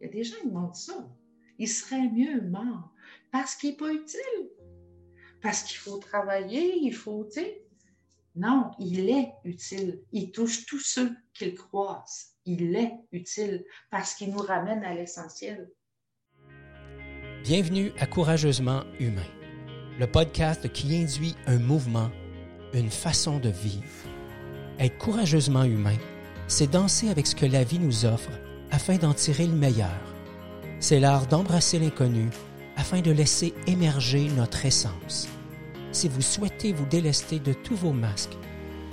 Il 0.00 0.06
y 0.06 0.08
a 0.08 0.12
des 0.12 0.24
gens 0.24 0.36
qui 0.40 0.48
m'ont 0.48 0.68
dit 0.68 0.80
ça. 0.80 1.08
Il 1.58 1.68
serait 1.68 2.08
mieux 2.08 2.40
mort 2.42 2.92
parce 3.32 3.56
qu'il 3.56 3.70
n'est 3.70 3.76
pas 3.76 3.92
utile. 3.92 4.50
Parce 5.42 5.62
qu'il 5.62 5.76
faut 5.76 5.98
travailler, 5.98 6.76
il 6.76 6.94
faut, 6.94 7.24
tu 7.24 7.40
sais. 7.40 7.64
Non, 8.36 8.70
il 8.78 9.10
est 9.10 9.32
utile. 9.44 10.00
Il 10.12 10.30
touche 10.30 10.66
tous 10.66 10.78
ceux 10.80 11.16
qu'il 11.34 11.54
croise. 11.54 12.36
Il 12.44 12.76
est 12.76 12.92
utile 13.10 13.64
parce 13.90 14.14
qu'il 14.14 14.30
nous 14.30 14.38
ramène 14.38 14.84
à 14.84 14.94
l'essentiel. 14.94 15.68
Bienvenue 17.42 17.90
à 17.98 18.06
Courageusement 18.06 18.84
Humain, 19.00 19.26
le 19.98 20.06
podcast 20.06 20.72
qui 20.72 20.94
induit 20.94 21.34
un 21.46 21.58
mouvement, 21.58 22.10
une 22.72 22.90
façon 22.90 23.40
de 23.40 23.48
vivre. 23.48 23.82
Être 24.78 24.98
courageusement 24.98 25.64
humain, 25.64 25.96
c'est 26.46 26.70
danser 26.70 27.08
avec 27.08 27.26
ce 27.26 27.34
que 27.34 27.46
la 27.46 27.64
vie 27.64 27.80
nous 27.80 28.04
offre 28.04 28.30
afin 28.70 28.96
d'en 28.96 29.14
tirer 29.14 29.46
le 29.46 29.54
meilleur. 29.54 30.00
C'est 30.80 31.00
l'art 31.00 31.26
d'embrasser 31.26 31.78
l'inconnu 31.78 32.30
afin 32.76 33.00
de 33.00 33.10
laisser 33.10 33.54
émerger 33.66 34.28
notre 34.36 34.64
essence. 34.64 35.28
Si 35.92 36.08
vous 36.08 36.22
souhaitez 36.22 36.72
vous 36.72 36.86
délester 36.86 37.38
de 37.38 37.52
tous 37.52 37.74
vos 37.74 37.92
masques, 37.92 38.36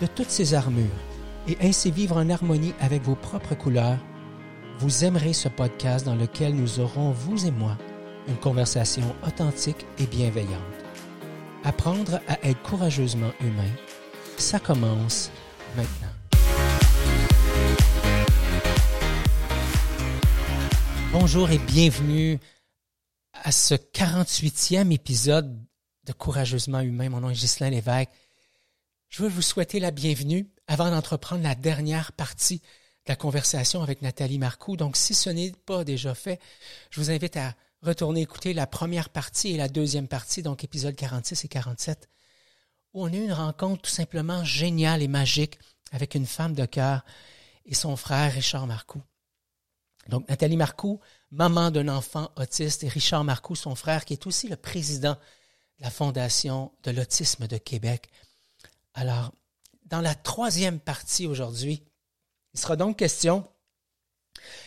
de 0.02 0.08
toutes 0.08 0.30
ces 0.30 0.54
armures, 0.54 0.86
et 1.48 1.58
ainsi 1.62 1.92
vivre 1.92 2.18
en 2.18 2.30
harmonie 2.30 2.74
avec 2.80 3.04
vos 3.04 3.16
propres 3.16 3.56
couleurs, 3.56 4.00
vous 4.80 5.06
aimerez 5.06 5.34
ce 5.34 5.48
podcast 5.48 6.06
dans 6.06 6.16
lequel 6.16 6.56
nous 6.56 6.80
aurons, 6.80 7.12
vous 7.12 7.46
et 7.46 7.52
moi, 7.52 7.78
une 8.28 8.38
conversation 8.38 9.16
authentique 9.26 9.86
et 10.00 10.06
bienveillante. 10.06 10.50
Apprendre 11.64 12.20
à 12.28 12.44
être 12.44 12.62
courageusement 12.64 13.32
humain, 13.42 13.72
ça 14.38 14.60
commence 14.60 15.32
maintenant. 15.78 16.25
Bonjour 21.18 21.50
et 21.50 21.60
bienvenue 21.60 22.40
à 23.32 23.54
ce 23.54 23.74
48e 23.74 24.92
épisode 24.92 25.58
de 26.04 26.12
Courageusement 26.12 26.82
Humain. 26.82 27.08
Mon 27.08 27.22
nom 27.22 27.30
est 27.30 27.40
Ghislain 27.40 27.70
Lévesque. 27.70 28.10
Je 29.08 29.24
veux 29.24 29.30
vous 29.30 29.42
souhaiter 29.42 29.80
la 29.80 29.92
bienvenue 29.92 30.46
avant 30.68 30.92
d'entreprendre 30.92 31.42
la 31.42 31.56
dernière 31.56 32.12
partie 32.12 32.58
de 32.58 32.64
la 33.08 33.16
conversation 33.16 33.82
avec 33.82 34.02
Nathalie 34.02 34.40
Marcoux. 34.40 34.76
Donc, 34.76 34.98
si 34.98 35.14
ce 35.14 35.30
n'est 35.30 35.54
pas 35.66 35.86
déjà 35.86 36.14
fait, 36.16 36.38
je 36.90 37.00
vous 37.00 37.10
invite 37.10 37.38
à 37.38 37.56
retourner 37.82 38.20
écouter 38.20 38.54
la 38.54 38.68
première 38.68 39.08
partie 39.08 39.52
et 39.52 39.58
la 39.58 39.70
deuxième 39.70 40.10
partie, 40.10 40.44
donc 40.44 40.66
épisode 40.66 40.98
46 40.98 41.46
et 41.46 41.48
47, 41.48 42.10
où 42.94 43.06
on 43.06 43.14
a 43.14 43.16
eu 43.16 43.24
une 43.24 43.32
rencontre 43.32 43.84
tout 43.84 43.90
simplement 43.90 44.44
géniale 44.44 45.02
et 45.02 45.08
magique 45.08 45.60
avec 45.94 46.14
une 46.14 46.26
femme 46.26 46.54
de 46.54 46.66
cœur 46.66 47.06
et 47.66 47.74
son 47.74 47.96
frère 47.96 48.34
Richard 48.34 48.68
Marcoux. 48.68 49.02
Donc, 50.10 50.28
Nathalie 50.30 50.58
Marcoux, 50.58 51.00
maman 51.32 51.72
d'un 51.72 51.88
enfant 51.88 52.30
autiste, 52.36 52.84
et 52.84 52.88
Richard 52.88 53.24
Marcoux, 53.24 53.56
son 53.56 53.76
frère, 53.76 54.06
qui 54.06 54.14
est 54.14 54.28
aussi 54.28 54.48
le 54.48 54.56
président 54.56 55.14
de 55.80 55.84
la 55.84 55.90
Fondation 55.90 56.72
de 56.84 56.92
l'autisme 56.92 57.48
de 57.48 57.58
Québec. 57.58 58.10
Alors, 58.94 59.34
dans 59.86 60.02
la 60.02 60.16
troisième 60.16 60.80
partie 60.80 61.28
aujourd'hui, 61.28 61.84
il 62.54 62.60
sera 62.60 62.76
donc 62.76 62.98
question, 62.98 63.48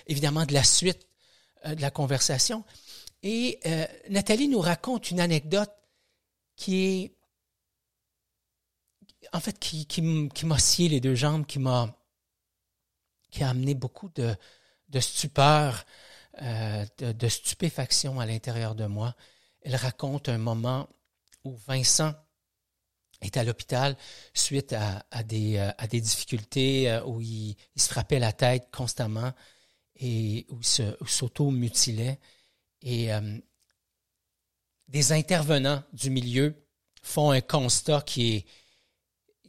évidemment, 0.07 0.45
de 0.45 0.55
la 0.55 0.65
suite 0.65 1.07
euh, 1.67 1.75
de 1.75 1.81
la 1.81 1.91
conversation. 1.91 2.65
Et 3.23 3.59
euh, 3.67 3.87
Nathalie 4.11 4.49
nous 4.49 4.61
raconte 4.61 5.11
une 5.11 5.21
anecdote 5.21 5.73
qui 6.57 6.85
est, 6.85 7.17
en 9.33 9.41
fait, 9.41 9.59
qui, 9.59 9.87
qui, 9.87 10.29
qui 10.35 10.47
m'a 10.47 10.59
scié 10.59 10.89
les 10.89 11.01
deux 11.01 11.15
jambes, 11.15 11.47
qui 11.47 11.59
m'a, 11.59 11.97
qui 13.31 13.45
a 13.45 13.51
amené 13.51 13.75
beaucoup 13.75 14.09
de, 14.11 14.37
de 14.89 15.01
stupeur, 15.01 15.85
euh, 16.43 16.85
de, 16.99 17.29
stupéfaction 17.29 18.21
à 18.21 18.27
l'intérieur 18.27 18.75
de 18.75 18.87
moi. 18.87 19.15
Elle 19.63 19.77
raconte 19.77 20.29
un 20.29 20.39
moment 20.39 20.89
où 21.45 21.57
Vincent 21.67 22.15
est 23.21 23.37
à 23.37 23.45
l'hôpital 23.45 23.97
suite 24.33 24.73
à, 24.73 25.23
des, 25.25 25.57
euh, 25.57 25.71
à 25.79 25.87
des 25.87 26.01
difficultés 26.01 26.91
euh, 26.91 27.05
où 27.05 27.21
il, 27.21 27.57
se 27.77 27.89
frappait 27.89 28.19
la 28.19 28.33
tête 28.33 28.69
constamment 28.73 29.33
et 29.97 30.47
où 30.51 30.61
il 30.61 31.09
s'auto-mutilait. 31.09 32.19
Et 32.83 33.11
des 34.87 35.13
intervenants 35.13 35.83
du 35.93 36.11
milieu 36.11 36.55
font 37.03 37.33
un 37.33 37.41
constat 37.41 38.03
qui 38.03 38.37
est, 38.37 38.47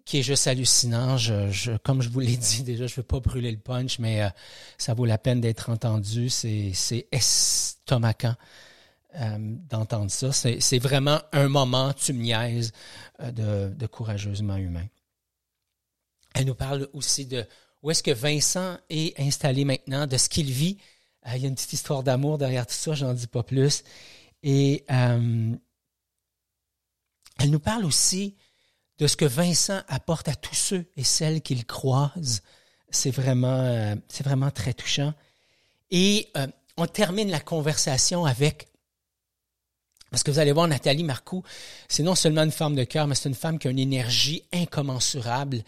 qui 0.09 0.17
est 0.17 0.23
juste 0.23 0.47
hallucinant. 0.47 1.17
Je, 1.17 1.77
comme 1.77 2.01
je 2.01 2.09
vous 2.09 2.19
l'ai 2.19 2.35
dit 2.49 2.63
déjà, 2.63 2.87
je 2.87 2.93
ne 2.93 2.95
veux 2.97 3.03
pas 3.03 3.19
brûler 3.19 3.51
le 3.51 3.59
punch, 3.59 3.99
mais 3.99 4.23
euh, 4.23 4.29
ça 4.79 4.95
vaut 4.95 5.05
la 5.05 5.19
peine 5.19 5.39
d'être 5.39 5.69
entendu. 5.69 6.29
C'est 6.29 6.73
estomacant 7.11 8.33
euh, 9.15 9.37
d'entendre 9.69 10.09
ça. 10.09 10.31
C'est 10.31 10.79
vraiment 10.79 11.21
un 11.31 11.47
moment, 11.47 11.93
tu 11.93 12.13
me 12.13 12.23
niaises, 12.23 12.71
euh, 13.21 13.69
de, 13.69 13.85
courageusement 13.85 14.55
humain. 14.55 14.87
Elle 16.33 16.45
nous 16.45 16.55
parle 16.55 16.89
aussi 16.93 17.27
de 17.27 17.45
où 17.83 17.91
est-ce 17.91 18.01
que 18.01 18.11
Vincent 18.11 18.77
est 18.89 19.17
installé 19.19 19.63
maintenant, 19.63 20.07
de 20.07 20.17
ce 20.17 20.27
qu'il 20.27 20.51
vit. 20.51 20.79
il 21.27 21.41
y 21.41 21.45
a 21.45 21.47
une 21.47 21.55
petite 21.55 21.73
histoire 21.73 22.01
d'amour 22.01 22.39
derrière 22.39 22.65
tout 22.65 22.73
ça, 22.73 22.95
j'en 22.95 23.13
dis 23.13 23.27
pas 23.27 23.43
plus. 23.43 23.83
Et 24.41 24.83
elle 24.89 25.59
nous 27.45 27.59
parle 27.59 27.85
aussi 27.85 28.35
de 28.99 29.07
ce 29.07 29.15
que 29.15 29.25
Vincent 29.25 29.81
apporte 29.87 30.27
à 30.27 30.35
tous 30.35 30.55
ceux 30.55 30.85
et 30.97 31.03
celles 31.03 31.41
qu'il 31.41 31.65
croise. 31.65 32.41
C'est 32.91 33.11
vraiment, 33.11 33.47
euh, 33.47 33.95
très 34.53 34.73
touchant. 34.73 35.13
Et 35.89 36.27
euh, 36.37 36.47
on 36.77 36.85
termine 36.85 37.29
la 37.29 37.39
conversation 37.39 38.25
avec, 38.25 38.67
parce 40.11 40.23
que 40.23 40.31
vous 40.31 40.39
allez 40.39 40.51
voir 40.51 40.67
Nathalie 40.67 41.03
Marcoux, 41.03 41.43
c'est 41.87 42.03
non 42.03 42.15
seulement 42.15 42.43
une 42.43 42.51
femme 42.51 42.75
de 42.75 42.83
cœur, 42.83 43.07
mais 43.07 43.15
c'est 43.15 43.29
une 43.29 43.35
femme 43.35 43.57
qui 43.57 43.67
a 43.67 43.71
une 43.71 43.79
énergie 43.79 44.43
incommensurable. 44.51 45.63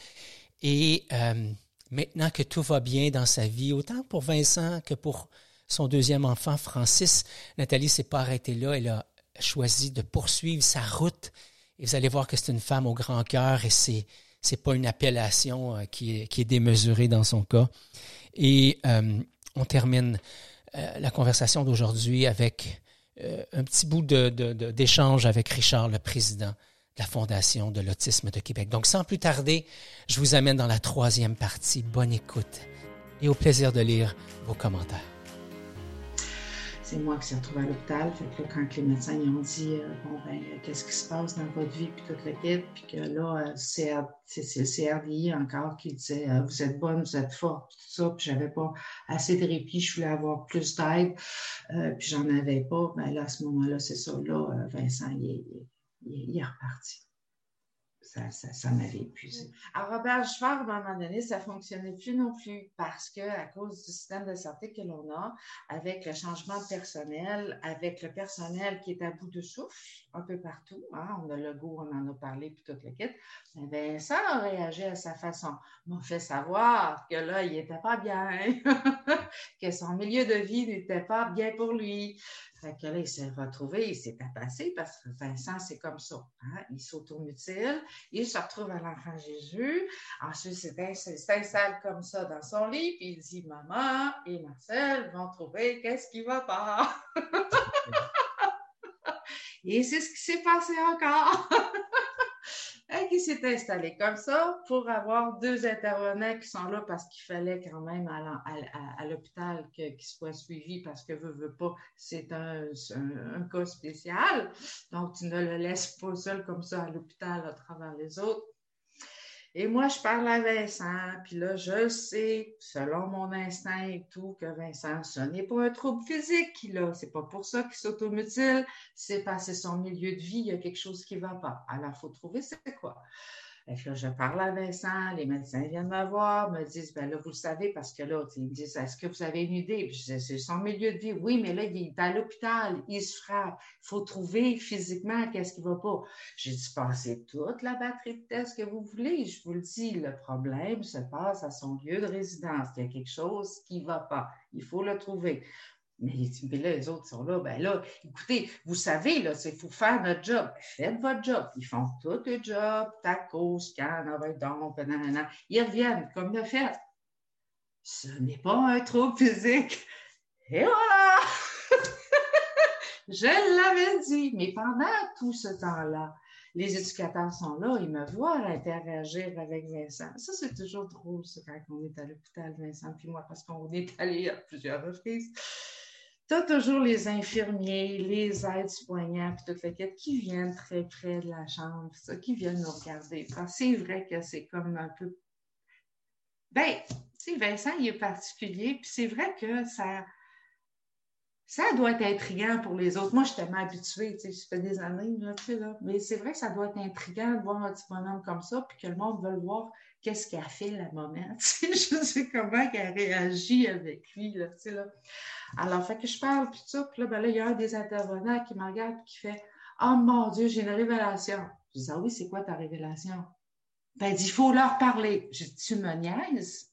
Et 0.62 1.06
euh, 1.14 1.52
maintenant 1.90 2.30
que 2.32 2.44
tout 2.44 2.62
va 2.62 2.80
bien 2.80 3.10
dans 3.12 3.26
sa 3.26 3.48
vie, 3.48 3.72
autant 3.72 4.04
pour 4.04 4.22
Vincent 4.22 4.82
que 4.82 4.94
pour 4.94 5.30
son 5.68 5.88
deuxième 5.88 6.26
enfant, 6.26 6.58
Francis, 6.58 7.24
Nathalie 7.58 7.88
s'est 7.88 8.04
pas 8.04 8.20
arrêtée 8.20 8.56
là. 8.56 8.78
Elle 8.78 8.90
a 8.90 9.06
choisi 9.40 9.92
de 9.92 10.02
poursuivre 10.02 10.64
sa 10.64 10.82
route 10.82 11.32
et 11.82 11.86
vous 11.86 11.96
allez 11.96 12.08
voir 12.08 12.28
que 12.28 12.38
c'est 12.38 12.52
une 12.52 12.60
femme 12.60 12.86
au 12.86 12.94
grand 12.94 13.24
cœur 13.24 13.66
et 13.66 13.70
c'est 13.70 14.06
c'est 14.42 14.58
pas 14.58 14.76
une 14.76 14.88
appellation 14.88 15.76
euh, 15.76 15.84
qui, 15.86 16.22
est, 16.22 16.28
qui 16.28 16.42
est 16.42 16.46
démesurée 16.46 17.08
dans 17.08 17.24
son 17.24 17.44
cas. 17.44 17.70
Et 18.34 18.80
euh, 18.86 19.20
on 19.56 19.66
termine 19.66 20.20
euh, 20.76 21.00
la 21.00 21.12
conversation 21.12 21.64
d'aujourd'hui 21.64 22.26
avec 22.26 22.82
un 23.54 23.64
petit 23.64 23.86
bout 23.86 24.02
d'échange 24.02 25.24
de, 25.24 25.28
avec 25.28 25.50
Richard, 25.50 25.90
le 25.90 26.00
président 26.00 26.48
de 26.48 26.54
la 26.98 27.06
Fondation 27.06 27.70
de 27.70 27.80
l'autisme 27.80 28.32
de 28.32 28.40
Québec. 28.40 28.70
Donc, 28.70 28.88
sans 28.88 29.04
plus 29.04 29.20
tarder, 29.20 29.68
je 30.08 30.20
vous 30.20 30.34
amène 30.34 30.58
dans 30.58 30.66
la 30.66 30.80
troisième 30.80 31.36
partie. 31.36 31.84
Bonne 31.84 32.14
écoute 32.14 32.62
et 33.22 33.28
au 33.28 33.36
plaisir 33.36 33.72
de 33.74 33.82
lire 33.82 34.16
vos 34.48 34.56
commentaires 34.56 35.11
c'est 36.92 37.00
moi 37.00 37.18
qui 37.20 37.28
s'est 37.28 37.36
retrouvée 37.36 37.62
à 37.62 37.68
l'hôpital. 37.68 38.12
Fait 38.14 38.44
que 38.44 38.54
quand 38.54 38.76
les 38.76 38.84
médecins 38.84 39.14
ils 39.14 39.30
ont 39.30 39.40
dit 39.40 39.76
euh, 39.76 39.88
bon 40.04 40.20
ben 40.26 40.42
qu'est-ce 40.62 40.84
qui 40.84 40.92
se 40.92 41.08
passe 41.08 41.38
dans 41.38 41.46
votre 41.56 41.70
vie 41.70 41.88
puis 41.88 42.04
toute 42.06 42.26
l'équipe, 42.26 42.66
puis 42.74 42.84
que 42.92 42.98
là 42.98 43.48
euh, 43.48 43.52
c'est 43.56 43.94
le 43.94 45.00
CRDI 45.00 45.34
encore 45.34 45.78
qui 45.78 45.94
disait 45.94 46.30
euh, 46.30 46.42
vous 46.42 46.62
êtes 46.62 46.80
bonne, 46.80 47.04
vous 47.04 47.16
êtes 47.16 47.32
forte, 47.32 47.72
tout 47.72 47.94
ça, 47.94 48.10
puis 48.10 48.26
j'avais 48.30 48.50
pas 48.50 48.74
assez 49.08 49.38
de 49.38 49.48
répit, 49.48 49.80
je 49.80 49.96
voulais 49.96 50.08
avoir 50.08 50.46
plus 50.48 50.76
d'aide, 50.76 51.14
puis 51.98 52.10
j'en 52.10 52.28
avais 52.28 52.66
pas. 52.70 52.94
Ben 52.98 53.14
là 53.14 53.24
à 53.24 53.30
ce 53.30 53.46
moment-là 53.46 53.80
c'est 53.80 53.96
ça, 53.96 54.12
là 54.26 54.68
Vincent 54.74 55.12
il 55.12 56.38
est 56.38 56.44
reparti 56.44 57.08
ça, 58.02 58.32
ça, 58.32 58.72
m'avait 58.72 59.00
épuisé. 59.00 59.52
À 59.74 59.86
Robert 59.86 60.26
Schwarb, 60.26 60.70
à 60.70 60.74
un 60.74 60.84
moment 60.84 61.00
donné, 61.00 61.22
ça 61.22 61.38
ne 61.38 61.44
fonctionnait 61.44 61.94
plus 61.94 62.16
non 62.16 62.34
plus 62.36 62.72
parce 62.76 63.10
que, 63.10 63.22
à 63.22 63.46
cause 63.46 63.86
du 63.86 63.92
système 63.92 64.26
de 64.26 64.36
santé 64.36 64.74
que 64.74 64.82
l'on 64.82 65.10
a, 65.12 65.36
avec 65.70 66.06
le 66.06 66.14
changement 66.14 66.60
de 66.60 66.68
personnel, 66.68 67.60
avec 67.64 68.02
le 68.02 68.12
personnel 68.12 68.82
qui 68.82 68.92
est 68.92 69.02
à 69.04 69.12
bout 69.12 69.30
de 69.30 69.42
souffle 69.42 69.76
un 70.14 70.22
peu 70.22 70.40
partout, 70.40 70.84
hein, 70.94 71.22
on 71.24 71.30
a 71.30 71.38
le 71.38 71.54
goût, 71.54 71.78
on 71.80 71.96
en 71.96 72.10
a 72.10 72.14
parlé, 72.14 72.50
puis 72.50 72.64
toute 72.64 72.84
l'équipe, 72.84 73.16
ben, 73.56 74.00
ça 74.00 74.20
a 74.30 74.40
réagi 74.40 74.84
à 74.84 74.96
sa 74.96 75.14
façon. 75.14 75.56
M'a 75.86 76.02
fait 76.02 76.20
savoir 76.20 77.08
que 77.10 77.16
là, 77.16 77.44
il 77.44 77.54
n'était 77.54 77.80
pas 77.82 77.98
bien, 77.98 78.30
que 79.62 79.72
son 79.72 79.96
milieu 79.96 80.26
de 80.26 80.36
vie 80.36 80.68
n'était 80.68 81.02
pas 81.02 81.30
bien 81.30 81.52
pour 81.56 81.74
lui. 81.74 82.20
Fait 82.62 82.78
que 82.80 82.86
là, 82.86 83.00
il 83.00 83.08
s'est 83.08 83.32
retrouvé, 83.36 83.90
il 83.90 83.96
s'est 83.96 84.16
passé 84.36 84.72
parce 84.76 85.00
que 85.00 85.10
Vincent, 85.20 85.58
c'est 85.58 85.80
comme 85.80 85.98
ça. 85.98 86.24
Hein? 86.44 86.64
Il 86.70 86.80
s'automutile, 86.80 87.82
il 88.12 88.28
se 88.28 88.38
retrouve 88.38 88.70
à 88.70 88.78
l'enfant 88.78 89.18
Jésus. 89.18 89.90
Ensuite, 90.22 90.72
il 90.78 90.96
s'installe 90.96 91.80
comme 91.82 92.04
ça 92.04 92.26
dans 92.26 92.44
son 92.44 92.68
lit, 92.68 92.98
puis 92.98 93.14
il 93.14 93.20
dit 93.20 93.44
Maman 93.48 94.14
et 94.28 94.44
Marcel 94.44 95.10
vont 95.12 95.32
trouver 95.32 95.82
qu'est-ce 95.82 96.12
qui 96.12 96.24
va 96.24 96.42
pas. 96.42 96.96
et 99.64 99.82
c'est 99.82 100.02
ce 100.02 100.12
qui 100.12 100.22
s'est 100.22 100.44
passé 100.44 100.74
encore. 100.80 101.50
Qui 103.12 103.20
s'est 103.20 103.46
installé 103.54 103.98
comme 103.98 104.16
ça 104.16 104.62
pour 104.68 104.90
avoir 104.90 105.38
deux 105.40 105.66
intervenants 105.66 106.40
qui 106.40 106.48
sont 106.48 106.64
là 106.70 106.84
parce 106.88 107.06
qu'il 107.10 107.24
fallait 107.26 107.62
quand 107.70 107.82
même 107.82 108.08
à, 108.08 109.06
l'hôpital 109.06 109.70
qu'ils 109.74 110.02
soient 110.02 110.32
suivis 110.32 110.82
parce 110.82 111.04
que 111.04 111.14
veut, 111.14 111.34
veut 111.34 111.54
pas, 111.54 111.76
c'est 111.98 112.32
un, 112.32 112.68
un, 113.36 113.42
cas 113.52 113.66
spécial. 113.66 114.50
Donc, 114.92 115.16
tu 115.16 115.26
ne 115.26 115.40
le 115.42 115.58
laisses 115.58 115.98
pas 115.98 116.16
seul 116.16 116.46
comme 116.46 116.64
ça 116.64 116.84
à 116.84 116.90
l'hôpital 116.90 117.46
à 117.46 117.54
travers 117.54 117.94
les 117.96 118.18
autres. 118.18 118.46
Et 119.54 119.68
moi, 119.68 119.90
je 119.90 120.00
parle 120.00 120.28
à 120.30 120.40
Vincent, 120.40 121.12
puis 121.26 121.36
là, 121.36 121.58
je 121.58 121.90
sais, 121.90 122.56
selon 122.60 123.08
mon 123.08 123.34
instinct 123.34 123.86
et 123.90 124.08
tout, 124.10 124.38
que 124.40 124.46
Vincent, 124.46 125.04
ce 125.04 125.20
n'est 125.20 125.44
pas 125.44 125.66
un 125.66 125.70
trouble 125.72 126.02
physique 126.06 126.54
qu'il 126.54 126.78
a. 126.78 126.94
C'est 126.94 127.12
pas 127.12 127.24
pour 127.24 127.44
ça 127.44 127.64
qu'il 127.64 127.74
s'automutile, 127.74 128.66
c'est 128.96 129.24
parce 129.24 129.48
que 129.48 129.54
son 129.54 129.80
milieu 129.80 130.14
de 130.14 130.22
vie, 130.22 130.40
il 130.40 130.46
y 130.46 130.52
a 130.52 130.58
quelque 130.58 130.80
chose 130.80 131.04
qui 131.04 131.18
ne 131.18 131.22
va 131.22 131.36
pas. 131.36 131.66
Alors, 131.68 131.92
il 131.94 132.00
faut 132.00 132.10
trouver 132.10 132.42
c'est 132.42 132.76
quoi 132.80 133.02
je 133.76 134.08
parle 134.08 134.42
à 134.42 134.52
Vincent, 134.52 135.14
les 135.16 135.26
médecins 135.26 135.68
viennent 135.68 135.88
me 135.88 136.10
voir, 136.10 136.52
me 136.52 136.64
disent, 136.64 136.94
ben 136.94 137.10
là, 137.10 137.18
vous 137.18 137.30
le 137.30 137.36
savez, 137.36 137.72
parce 137.74 137.94
que 137.94 138.04
là, 138.04 138.26
ils 138.36 138.44
me 138.44 138.50
disent, 138.50 138.78
est-ce 138.78 138.98
que 138.98 139.08
vous 139.08 139.24
avez 139.24 139.44
une 139.44 139.54
idée? 139.54 139.92
Je 139.92 140.14
dis, 140.14 140.22
c'est 140.22 140.38
son 140.38 140.58
milieu 140.58 140.94
de 140.94 140.98
vie. 140.98 141.14
Oui, 141.14 141.42
mais 141.42 141.54
là, 141.54 141.64
il 141.64 141.78
est 141.78 142.00
à 142.00 142.14
l'hôpital, 142.14 142.82
il 142.88 143.02
se 143.02 143.22
frappe. 143.22 143.60
Il 143.84 143.88
faut 143.88 144.02
trouver 144.02 144.58
physiquement 144.58 145.30
qu'est-ce 145.32 145.54
qui 145.54 145.62
va 145.62 145.76
pas. 145.76 146.02
J'ai 146.36 146.52
dit, 146.52 146.72
passez 146.76 147.26
toute 147.26 147.62
la 147.62 147.76
batterie 147.76 148.22
de 148.22 148.28
tests 148.28 148.58
que 148.58 148.70
vous 148.70 148.82
voulez. 148.82 149.26
Je 149.26 149.44
vous 149.44 149.54
le 149.54 149.62
dis, 149.62 149.92
le 149.92 150.16
problème 150.16 150.84
se 150.84 151.00
passe 151.00 151.44
à 151.44 151.52
son 151.52 151.78
lieu 151.84 152.02
de 152.02 152.08
résidence. 152.08 152.68
Il 152.78 152.84
y 152.84 152.88
a 152.88 152.90
quelque 152.90 153.12
chose 153.12 153.60
qui 153.68 153.84
va 153.84 154.00
pas. 154.00 154.30
Il 154.54 154.64
faut 154.64 154.84
le 154.84 154.98
trouver. 154.98 155.44
Mais, 156.02 156.14
là, 156.58 156.76
les 156.76 156.90
autres 156.90 157.06
sont 157.06 157.24
là. 157.24 157.40
Ben 157.40 157.62
là, 157.62 157.84
écoutez, 158.04 158.50
vous 158.66 158.74
savez, 158.76 159.22
là, 159.22 159.34
faut 159.36 159.70
faire 159.70 160.02
notre 160.02 160.24
job. 160.24 160.52
Faites 160.60 161.00
votre 161.00 161.24
job. 161.24 161.48
Ils 161.56 161.66
font 161.66 161.86
tout 162.02 162.22
le 162.26 162.40
job, 162.42 162.90
taco, 163.04 163.60
scan, 163.60 164.08
avec 164.08 164.40
donc, 164.40 164.78
nanana. 164.78 165.30
Ils 165.50 165.62
reviennent 165.62 166.10
comme 166.16 166.36
le 166.36 166.44
fait. 166.44 166.74
Ce 167.84 168.08
n'est 168.20 168.40
pas 168.40 168.56
un 168.56 168.80
trouble 168.80 169.18
physique. 169.18 169.86
Et 170.50 170.64
voilà! 170.64 171.20
Je 173.08 173.26
l'avais 173.26 174.00
dit. 174.08 174.32
Mais 174.36 174.54
pendant 174.54 174.86
tout 175.20 175.34
ce 175.34 175.50
temps-là, 175.50 176.16
les 176.56 176.78
éducateurs 176.78 177.32
sont 177.32 177.60
là, 177.60 177.78
ils 177.80 177.90
me 177.90 178.06
voient 178.12 178.46
interagir 178.46 179.40
avec 179.40 179.70
Vincent. 179.70 180.12
Ça, 180.18 180.34
c'est 180.34 180.54
toujours 180.54 180.88
drôle, 180.88 181.26
ça, 181.26 181.40
quand 181.46 181.76
on 181.76 181.86
est 181.86 181.98
à 182.00 182.06
l'hôpital, 182.06 182.54
Vincent 182.58 182.94
puis 182.98 183.08
moi, 183.08 183.24
parce 183.28 183.44
qu'on 183.44 183.72
est 183.72 183.90
allé 184.00 184.30
à 184.30 184.36
plusieurs 184.36 184.86
reprises 184.86 185.32
tu 186.32 186.46
toujours 186.46 186.80
les 186.80 187.08
infirmiers, 187.08 187.98
les 187.98 188.46
aides-soignants, 188.46 189.36
puis 189.36 189.54
toute 189.54 189.64
la 189.64 189.88
qui 189.88 190.20
viennent 190.20 190.56
très 190.56 190.88
près 190.88 191.20
de 191.20 191.30
la 191.30 191.46
chambre, 191.48 191.90
ça, 191.94 192.16
qui 192.16 192.36
viennent 192.36 192.62
nous 192.62 192.72
regarder. 192.72 193.28
c'est 193.48 193.76
vrai 193.76 194.08
que 194.10 194.22
c'est 194.22 194.48
comme 194.48 194.78
un 194.78 194.90
peu. 194.98 195.18
Ben, 196.52 196.78
tu 197.24 197.38
Vincent, 197.38 197.72
il 197.80 197.88
est 197.88 197.94
particulier, 197.94 198.76
puis 198.76 198.90
c'est 198.90 199.08
vrai 199.08 199.36
que 199.40 199.66
ça. 199.66 200.06
Ça 201.46 201.64
doit 201.76 201.92
être 201.92 202.02
intriguant 202.02 202.60
pour 202.60 202.76
les 202.76 202.96
autres. 202.96 203.14
Moi, 203.14 203.24
je 203.24 203.34
suis 203.34 203.42
tellement 203.42 203.60
habituée, 203.60 204.14
tu 204.14 204.20
sais, 204.20 204.32
je 204.32 204.48
fais 204.48 204.60
des 204.60 204.80
années, 204.80 205.18
tu 205.36 205.44
sais. 205.44 205.60
Mais 205.82 206.00
c'est 206.00 206.16
vrai 206.16 206.32
que 206.32 206.38
ça 206.38 206.50
doit 206.50 206.68
être 206.68 206.78
intriguant 206.78 207.34
de 207.34 207.42
voir 207.42 207.62
un 207.62 207.74
petit 207.74 207.84
bonhomme 207.90 208.22
comme 208.24 208.42
ça, 208.42 208.66
puis 208.70 208.78
que 208.78 208.88
le 208.88 208.96
monde 208.96 209.22
veut 209.22 209.38
voir 209.38 209.70
qu'est-ce 210.02 210.28
qu'elle 210.28 210.42
a 210.42 210.50
fait 210.50 210.72
la 210.72 210.92
moment. 210.92 211.36
Sais, 211.40 211.74
je 211.74 212.04
sais 212.04 212.30
comment 212.30 212.70
elle 212.74 212.94
réagit 212.94 213.68
avec 213.68 214.12
lui, 214.16 214.34
là, 214.34 214.48
là. 214.66 214.86
Alors, 215.58 215.86
fait 215.86 215.98
que 215.98 216.08
je 216.08 216.20
parle, 216.20 216.50
puis 216.50 216.62
ça, 216.66 216.84
puis 216.92 217.02
là, 217.02 217.08
ben 217.08 217.22
là, 217.22 217.28
il 217.28 217.36
y 217.36 217.40
a 217.40 217.48
un 217.48 217.52
des 217.52 217.76
intervenants 217.76 218.44
qui 218.44 218.56
me 218.56 218.66
regarde 218.66 218.96
et 219.00 219.04
qui 219.06 219.18
fait 219.18 219.44
Oh 219.82 219.96
mon 219.96 220.30
Dieu, 220.30 220.48
j'ai 220.48 220.62
une 220.62 220.70
révélation. 220.70 221.40
Je 221.76 221.82
dis 221.82 221.92
Ah 221.92 221.98
oui, 221.98 222.12
c'est 222.12 222.30
quoi 222.30 222.42
ta 222.42 222.54
révélation? 222.54 223.26
Ben, 223.96 224.08
il 224.08 224.16
dit 224.16 224.26
Il 224.26 224.32
faut 224.32 224.54
leur 224.54 224.78
parler. 224.78 225.30
Je 225.32 225.44
dis 225.44 225.56
Tu 225.56 225.76
me 225.76 225.94
niaises? 225.94 226.72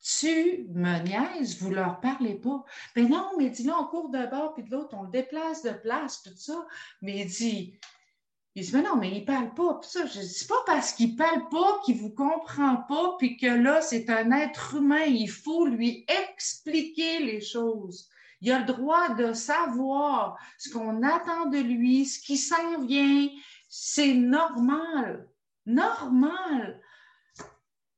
Tu 0.00 0.66
me 0.68 0.98
niaises, 1.02 1.58
vous 1.62 1.70
leur 1.70 1.98
parlez 2.00 2.34
pas. 2.34 2.62
Ben 2.94 3.08
non, 3.08 3.30
mais 3.38 3.48
dis 3.48 3.62
là, 3.62 3.78
on 3.80 3.86
court 3.86 4.10
d'un 4.10 4.26
bord 4.26 4.52
puis 4.52 4.62
de 4.62 4.70
l'autre, 4.70 4.94
on 4.94 5.04
le 5.04 5.10
déplace 5.10 5.62
de 5.62 5.70
place, 5.70 6.22
tout 6.22 6.36
ça. 6.36 6.66
Mais 7.00 7.20
il 7.20 7.26
dit 7.26 7.78
il 8.54 8.64
dit, 8.64 8.70
mais 8.72 8.82
non, 8.82 8.96
mais 8.96 9.10
il 9.10 9.24
parle 9.24 9.52
pas. 9.54 9.80
ça, 9.82 10.06
je 10.06 10.20
dis, 10.20 10.46
pas 10.46 10.62
parce 10.66 10.92
qu'il 10.92 11.16
parle 11.16 11.48
pas 11.48 11.80
qu'il 11.84 11.96
vous 11.96 12.14
comprend 12.14 12.76
pas, 12.88 13.16
puis 13.18 13.36
que 13.36 13.46
là, 13.46 13.80
c'est 13.80 14.08
un 14.08 14.30
être 14.30 14.76
humain. 14.76 15.04
Il 15.06 15.28
faut 15.28 15.66
lui 15.66 16.04
expliquer 16.08 17.18
les 17.20 17.40
choses. 17.40 18.08
Il 18.40 18.52
a 18.52 18.60
le 18.60 18.66
droit 18.66 19.14
de 19.14 19.32
savoir 19.32 20.38
ce 20.58 20.70
qu'on 20.70 21.02
attend 21.02 21.46
de 21.46 21.58
lui, 21.58 22.04
ce 22.04 22.20
qui 22.20 22.36
s'en 22.36 22.84
vient. 22.84 23.28
C'est 23.68 24.14
normal. 24.14 25.28
Normal. 25.66 26.80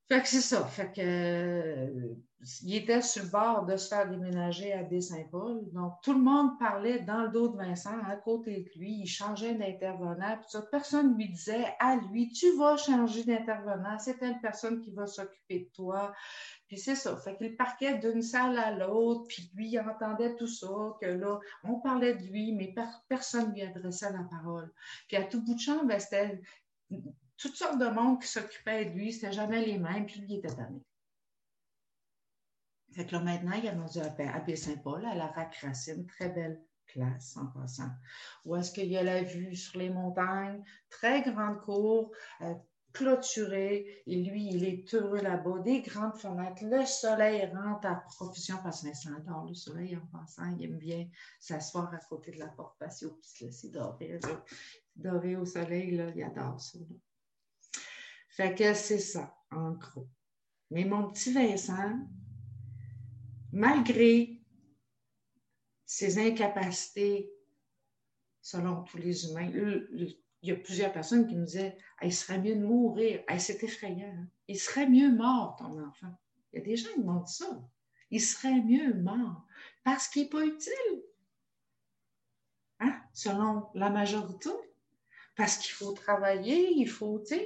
Fait 0.09 0.21
que 0.21 0.27
c'est 0.27 0.41
ça. 0.41 0.65
Fait 0.65 0.91
que 0.91 2.15
il 2.63 2.75
était 2.75 3.01
sur 3.01 3.23
le 3.23 3.29
bord 3.29 3.65
de 3.65 3.75
se 3.77 3.87
faire 3.87 4.07
déménager 4.07 4.71
à 4.71 4.83
Baie-Saint-Paul. 4.83 5.71
Donc, 5.71 5.93
tout 6.03 6.13
le 6.13 6.19
monde 6.19 6.57
parlait 6.59 6.99
dans 6.99 7.23
le 7.23 7.29
dos 7.29 7.47
de 7.47 7.57
Vincent, 7.57 7.97
à 8.07 8.15
côté 8.15 8.61
de 8.61 8.79
lui. 8.79 8.99
Il 9.01 9.07
changeait 9.07 9.55
d'intervenant. 9.55 10.39
Personne 10.71 11.13
ne 11.13 11.17
lui 11.17 11.29
disait 11.29 11.65
à 11.79 11.95
lui, 11.95 12.31
tu 12.31 12.55
vas 12.55 12.77
changer 12.77 13.23
d'intervenant. 13.23 13.97
C'est 13.97 14.19
telle 14.19 14.39
personne 14.39 14.81
qui 14.81 14.91
va 14.91 15.07
s'occuper 15.07 15.61
de 15.61 15.69
toi. 15.73 16.13
Puis 16.67 16.77
c'est 16.77 16.95
ça. 16.95 17.17
Fait 17.17 17.35
qu'il 17.37 17.55
parquait 17.57 17.97
d'une 17.97 18.21
salle 18.21 18.57
à 18.59 18.71
l'autre. 18.71 19.25
Puis 19.27 19.49
lui, 19.55 19.69
il 19.69 19.79
entendait 19.79 20.35
tout 20.35 20.47
ça. 20.47 20.67
Que 21.01 21.07
là, 21.07 21.39
on 21.63 21.79
parlait 21.79 22.13
de 22.13 22.23
lui, 22.23 22.53
mais 22.53 22.73
personne 23.09 23.49
ne 23.49 23.53
lui 23.55 23.63
adressait 23.63 24.11
la 24.11 24.23
parole. 24.29 24.71
Puis 25.07 25.17
à 25.17 25.23
tout 25.23 25.43
bout 25.43 25.55
de 25.55 25.59
champ, 25.59 25.83
ben, 25.85 25.99
c'était 25.99 26.39
toutes 27.35 27.55
sortes 27.55 27.79
de 27.79 27.87
monde 27.87 28.21
qui 28.21 28.27
s'occupaient 28.27 28.85
de 28.85 28.91
lui. 28.91 29.11
C'était 29.11 29.33
jamais 29.33 29.65
les 29.65 29.79
mêmes. 29.79 30.05
Puis 30.05 30.19
lui, 30.19 30.33
il 30.33 30.37
était 30.37 30.55
tanné. 30.55 30.86
Fait 32.97 33.05
que 33.05 33.11
là, 33.11 33.19
maintenant, 33.19 33.51
il 33.51 33.63
est 33.63 33.69
rendu 33.69 33.99
à 33.99 34.39
Baie-Saint-Paul, 34.39 35.05
à 35.05 35.13
la 35.13 35.27
Rac-Racine, 35.27 36.07
très 36.07 36.29
belle 36.29 36.59
place 36.87 37.37
en 37.37 37.45
passant. 37.45 37.91
Où 38.43 38.55
est-ce 38.55 38.71
qu'il 38.71 38.87
y 38.87 38.97
a 38.97 39.03
la 39.03 39.21
vue 39.21 39.55
sur 39.55 39.77
les 39.77 39.91
montagnes, 39.91 40.63
très 40.89 41.21
grande 41.21 41.61
cour, 41.61 42.11
euh, 42.41 42.55
clôturée, 42.93 44.01
et 44.07 44.23
lui, 44.23 44.47
il 44.47 44.63
est 44.63 44.91
heureux 44.95 45.21
là-bas, 45.21 45.59
des 45.59 45.81
grandes 45.81 46.15
fenêtres, 46.15 46.63
le 46.65 46.87
soleil 46.87 47.45
rentre 47.53 47.85
à 47.85 47.97
profusion 47.97 48.57
parce 48.63 48.81
que 48.81 49.15
adore 49.15 49.45
le 49.45 49.53
soleil 49.53 49.95
en 49.95 50.07
passant, 50.07 50.49
il 50.57 50.65
aime 50.65 50.79
bien 50.79 51.07
s'asseoir 51.39 51.93
à 51.93 51.99
côté 51.99 52.31
de 52.31 52.39
la 52.39 52.47
porte 52.47 52.79
patio, 52.79 53.11
puis 53.11 53.29
se 53.29 53.45
laisser 53.45 53.69
dormir, 53.69 54.19
dormir 54.95 55.39
au 55.39 55.45
soleil, 55.45 55.91
là, 55.95 56.09
il 56.15 56.23
adore 56.23 56.59
ça. 56.59 56.79
Fait 58.31 58.55
que 58.55 58.73
c'est 58.73 58.97
ça, 58.97 59.37
en 59.51 59.73
gros. 59.73 60.09
Mais 60.71 60.83
mon 60.83 61.11
petit 61.11 61.31
Vincent, 61.31 61.93
malgré 63.57 64.39
ses 65.83 66.19
incapacités, 66.19 67.31
selon 68.39 68.83
tous 68.83 68.97
les 68.97 69.25
humains, 69.25 69.49
il 69.51 70.15
y 70.43 70.51
a 70.51 70.55
plusieurs 70.55 70.93
personnes 70.93 71.27
qui 71.27 71.35
me 71.35 71.45
disaient 71.45 71.75
Il 72.03 72.13
serait 72.13 72.39
mieux 72.39 72.55
de 72.55 72.63
mourir. 72.63 73.23
c'est 73.39 73.63
effrayant. 73.63 74.13
Hein. 74.15 74.27
Il 74.47 74.59
serait 74.59 74.87
mieux 74.87 75.11
mort, 75.11 75.55
ton 75.57 75.83
enfant. 75.83 76.15
Il 76.53 76.59
y 76.59 76.61
a 76.61 76.65
des 76.65 76.75
gens 76.75 76.93
qui 76.93 76.99
m'ont 76.99 77.21
dit 77.21 77.33
ça. 77.33 77.67
Il 78.11 78.21
serait 78.21 78.61
mieux 78.61 78.93
mort 78.93 79.43
parce 79.83 80.07
qu'il 80.07 80.23
n'est 80.23 80.29
pas 80.29 80.45
utile. 80.45 81.03
Hein? 82.79 83.01
Selon 83.13 83.69
la 83.73 83.89
majorité. 83.89 84.51
Parce 85.35 85.57
qu'il 85.57 85.73
faut 85.73 85.93
travailler, 85.93 86.73
il 86.73 86.87
faut, 86.87 87.23
tu 87.27 87.39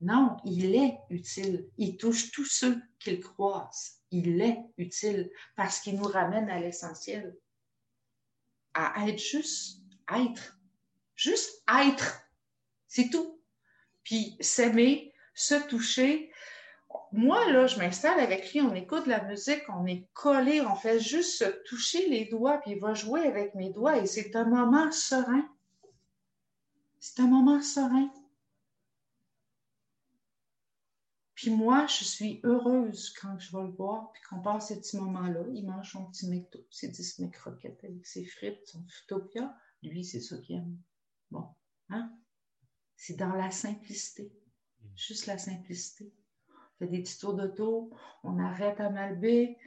Non, 0.00 0.38
il 0.44 0.74
est 0.74 0.98
utile. 1.10 1.68
Il 1.76 1.98
touche 1.98 2.32
tous 2.32 2.46
ceux 2.46 2.80
qu'il 2.98 3.20
croise 3.20 3.97
il 4.10 4.40
est 4.40 4.58
utile 4.76 5.30
parce 5.56 5.80
qu'il 5.80 5.96
nous 5.96 6.08
ramène 6.08 6.48
à 6.48 6.60
l'essentiel, 6.60 7.36
à 8.74 9.06
être 9.08 9.18
juste, 9.18 9.82
être, 10.14 10.58
juste 11.14 11.62
être, 11.68 12.22
c'est 12.86 13.10
tout. 13.10 13.40
Puis 14.02 14.36
s'aimer, 14.40 15.12
se 15.34 15.54
toucher. 15.68 16.32
Moi, 17.12 17.50
là, 17.52 17.66
je 17.66 17.78
m'installe 17.78 18.20
avec 18.20 18.52
lui, 18.52 18.60
on 18.60 18.74
écoute 18.74 19.06
la 19.06 19.22
musique, 19.24 19.62
on 19.68 19.86
est 19.86 20.06
collé, 20.14 20.60
on 20.62 20.74
fait 20.74 21.00
juste 21.00 21.38
se 21.38 21.44
toucher 21.64 22.08
les 22.08 22.26
doigts, 22.26 22.58
puis 22.58 22.72
il 22.72 22.80
va 22.80 22.94
jouer 22.94 23.26
avec 23.26 23.54
mes 23.54 23.70
doigts 23.70 23.98
et 23.98 24.06
c'est 24.06 24.34
un 24.36 24.44
moment 24.44 24.90
serein. 24.90 25.46
C'est 26.98 27.20
un 27.20 27.26
moment 27.26 27.60
serein. 27.60 28.10
Puis 31.38 31.50
moi, 31.50 31.86
je 31.86 32.02
suis 32.02 32.40
heureuse 32.42 33.10
quand 33.10 33.38
je 33.38 33.56
vais 33.56 33.62
le 33.62 33.70
voir, 33.70 34.10
puis 34.10 34.20
qu'on 34.28 34.40
passe 34.40 34.70
ce 34.70 34.74
petit 34.74 34.96
moment-là. 34.96 35.44
Il 35.52 35.66
mange 35.66 35.92
son 35.92 36.06
petit 36.06 36.28
McDo, 36.28 36.58
ses 36.68 36.88
10 36.88 37.30
croquettes 37.30 37.84
avec 37.84 38.04
ses 38.04 38.24
frites, 38.24 38.66
son 38.66 38.84
Futopia. 38.88 39.56
Lui, 39.84 40.04
c'est 40.04 40.20
ça 40.20 40.36
qu'il 40.38 40.56
aime. 40.56 40.76
Bon, 41.30 41.46
hein? 41.90 42.12
C'est 42.96 43.14
dans 43.14 43.34
la 43.34 43.52
simplicité. 43.52 44.32
Juste 44.96 45.26
la 45.26 45.38
simplicité. 45.38 46.12
On 46.50 46.78
fait 46.80 46.88
des 46.88 47.02
petits 47.02 47.20
tours 47.20 47.34
d'auto, 47.34 47.92
on 48.24 48.40
arrête 48.40 48.80
à 48.80 48.90
Malbé, 48.90 49.58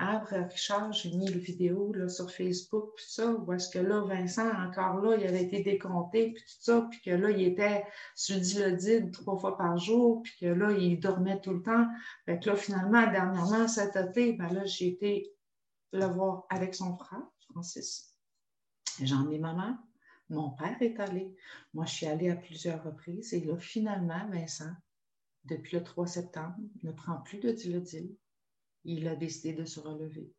Arbre 0.00 0.46
Richard, 0.48 0.92
j'ai 0.92 1.10
mis 1.10 1.26
le 1.28 1.40
vidéo 1.40 1.92
sur 2.08 2.30
Facebook, 2.30 2.92
puis 2.94 3.06
ça, 3.08 3.32
où 3.32 3.52
est-ce 3.52 3.68
que 3.68 3.80
là, 3.80 4.02
Vincent, 4.02 4.48
encore 4.48 5.00
là, 5.00 5.16
il 5.16 5.26
avait 5.26 5.42
été 5.42 5.60
décompté, 5.64 6.32
puis 6.32 6.42
tout 6.44 6.60
ça, 6.60 6.86
puis 6.88 7.00
que 7.00 7.10
là, 7.10 7.30
il 7.30 7.42
était 7.42 7.84
sur 8.14 8.38
dilodide 8.38 9.10
trois 9.10 9.36
fois 9.36 9.58
par 9.58 9.76
jour, 9.76 10.22
puis 10.22 10.32
que 10.40 10.46
là, 10.46 10.70
il 10.70 11.00
dormait 11.00 11.40
tout 11.40 11.52
le 11.52 11.62
temps. 11.62 11.84
Fait 12.26 12.38
que 12.38 12.48
là, 12.48 12.54
finalement, 12.54 13.10
dernièrement, 13.10 13.66
cet 13.66 13.96
été, 13.96 14.34
ben 14.34 14.52
là, 14.52 14.64
j'ai 14.66 14.86
été 14.86 15.32
le 15.92 16.06
voir 16.06 16.46
avec 16.48 16.76
son 16.76 16.96
frère, 16.96 17.26
Francis. 17.50 18.14
J'en 19.02 19.28
ai 19.30 19.38
maman. 19.38 19.76
Mon 20.28 20.50
père 20.50 20.80
est 20.80 21.00
allé. 21.00 21.34
Moi, 21.74 21.86
je 21.86 21.94
suis 21.94 22.06
allée 22.06 22.30
à 22.30 22.36
plusieurs 22.36 22.84
reprises. 22.84 23.34
Et 23.34 23.40
là, 23.40 23.56
finalement, 23.58 24.28
Vincent, 24.30 24.72
depuis 25.44 25.76
le 25.76 25.82
3 25.82 26.06
septembre, 26.06 26.56
ne 26.84 26.92
prend 26.92 27.16
plus 27.22 27.38
de 27.40 27.50
dilodil 27.50 28.14
il 28.84 29.06
a 29.08 29.16
décidé 29.16 29.52
de 29.52 29.64
se 29.64 29.80
relever. 29.80 30.32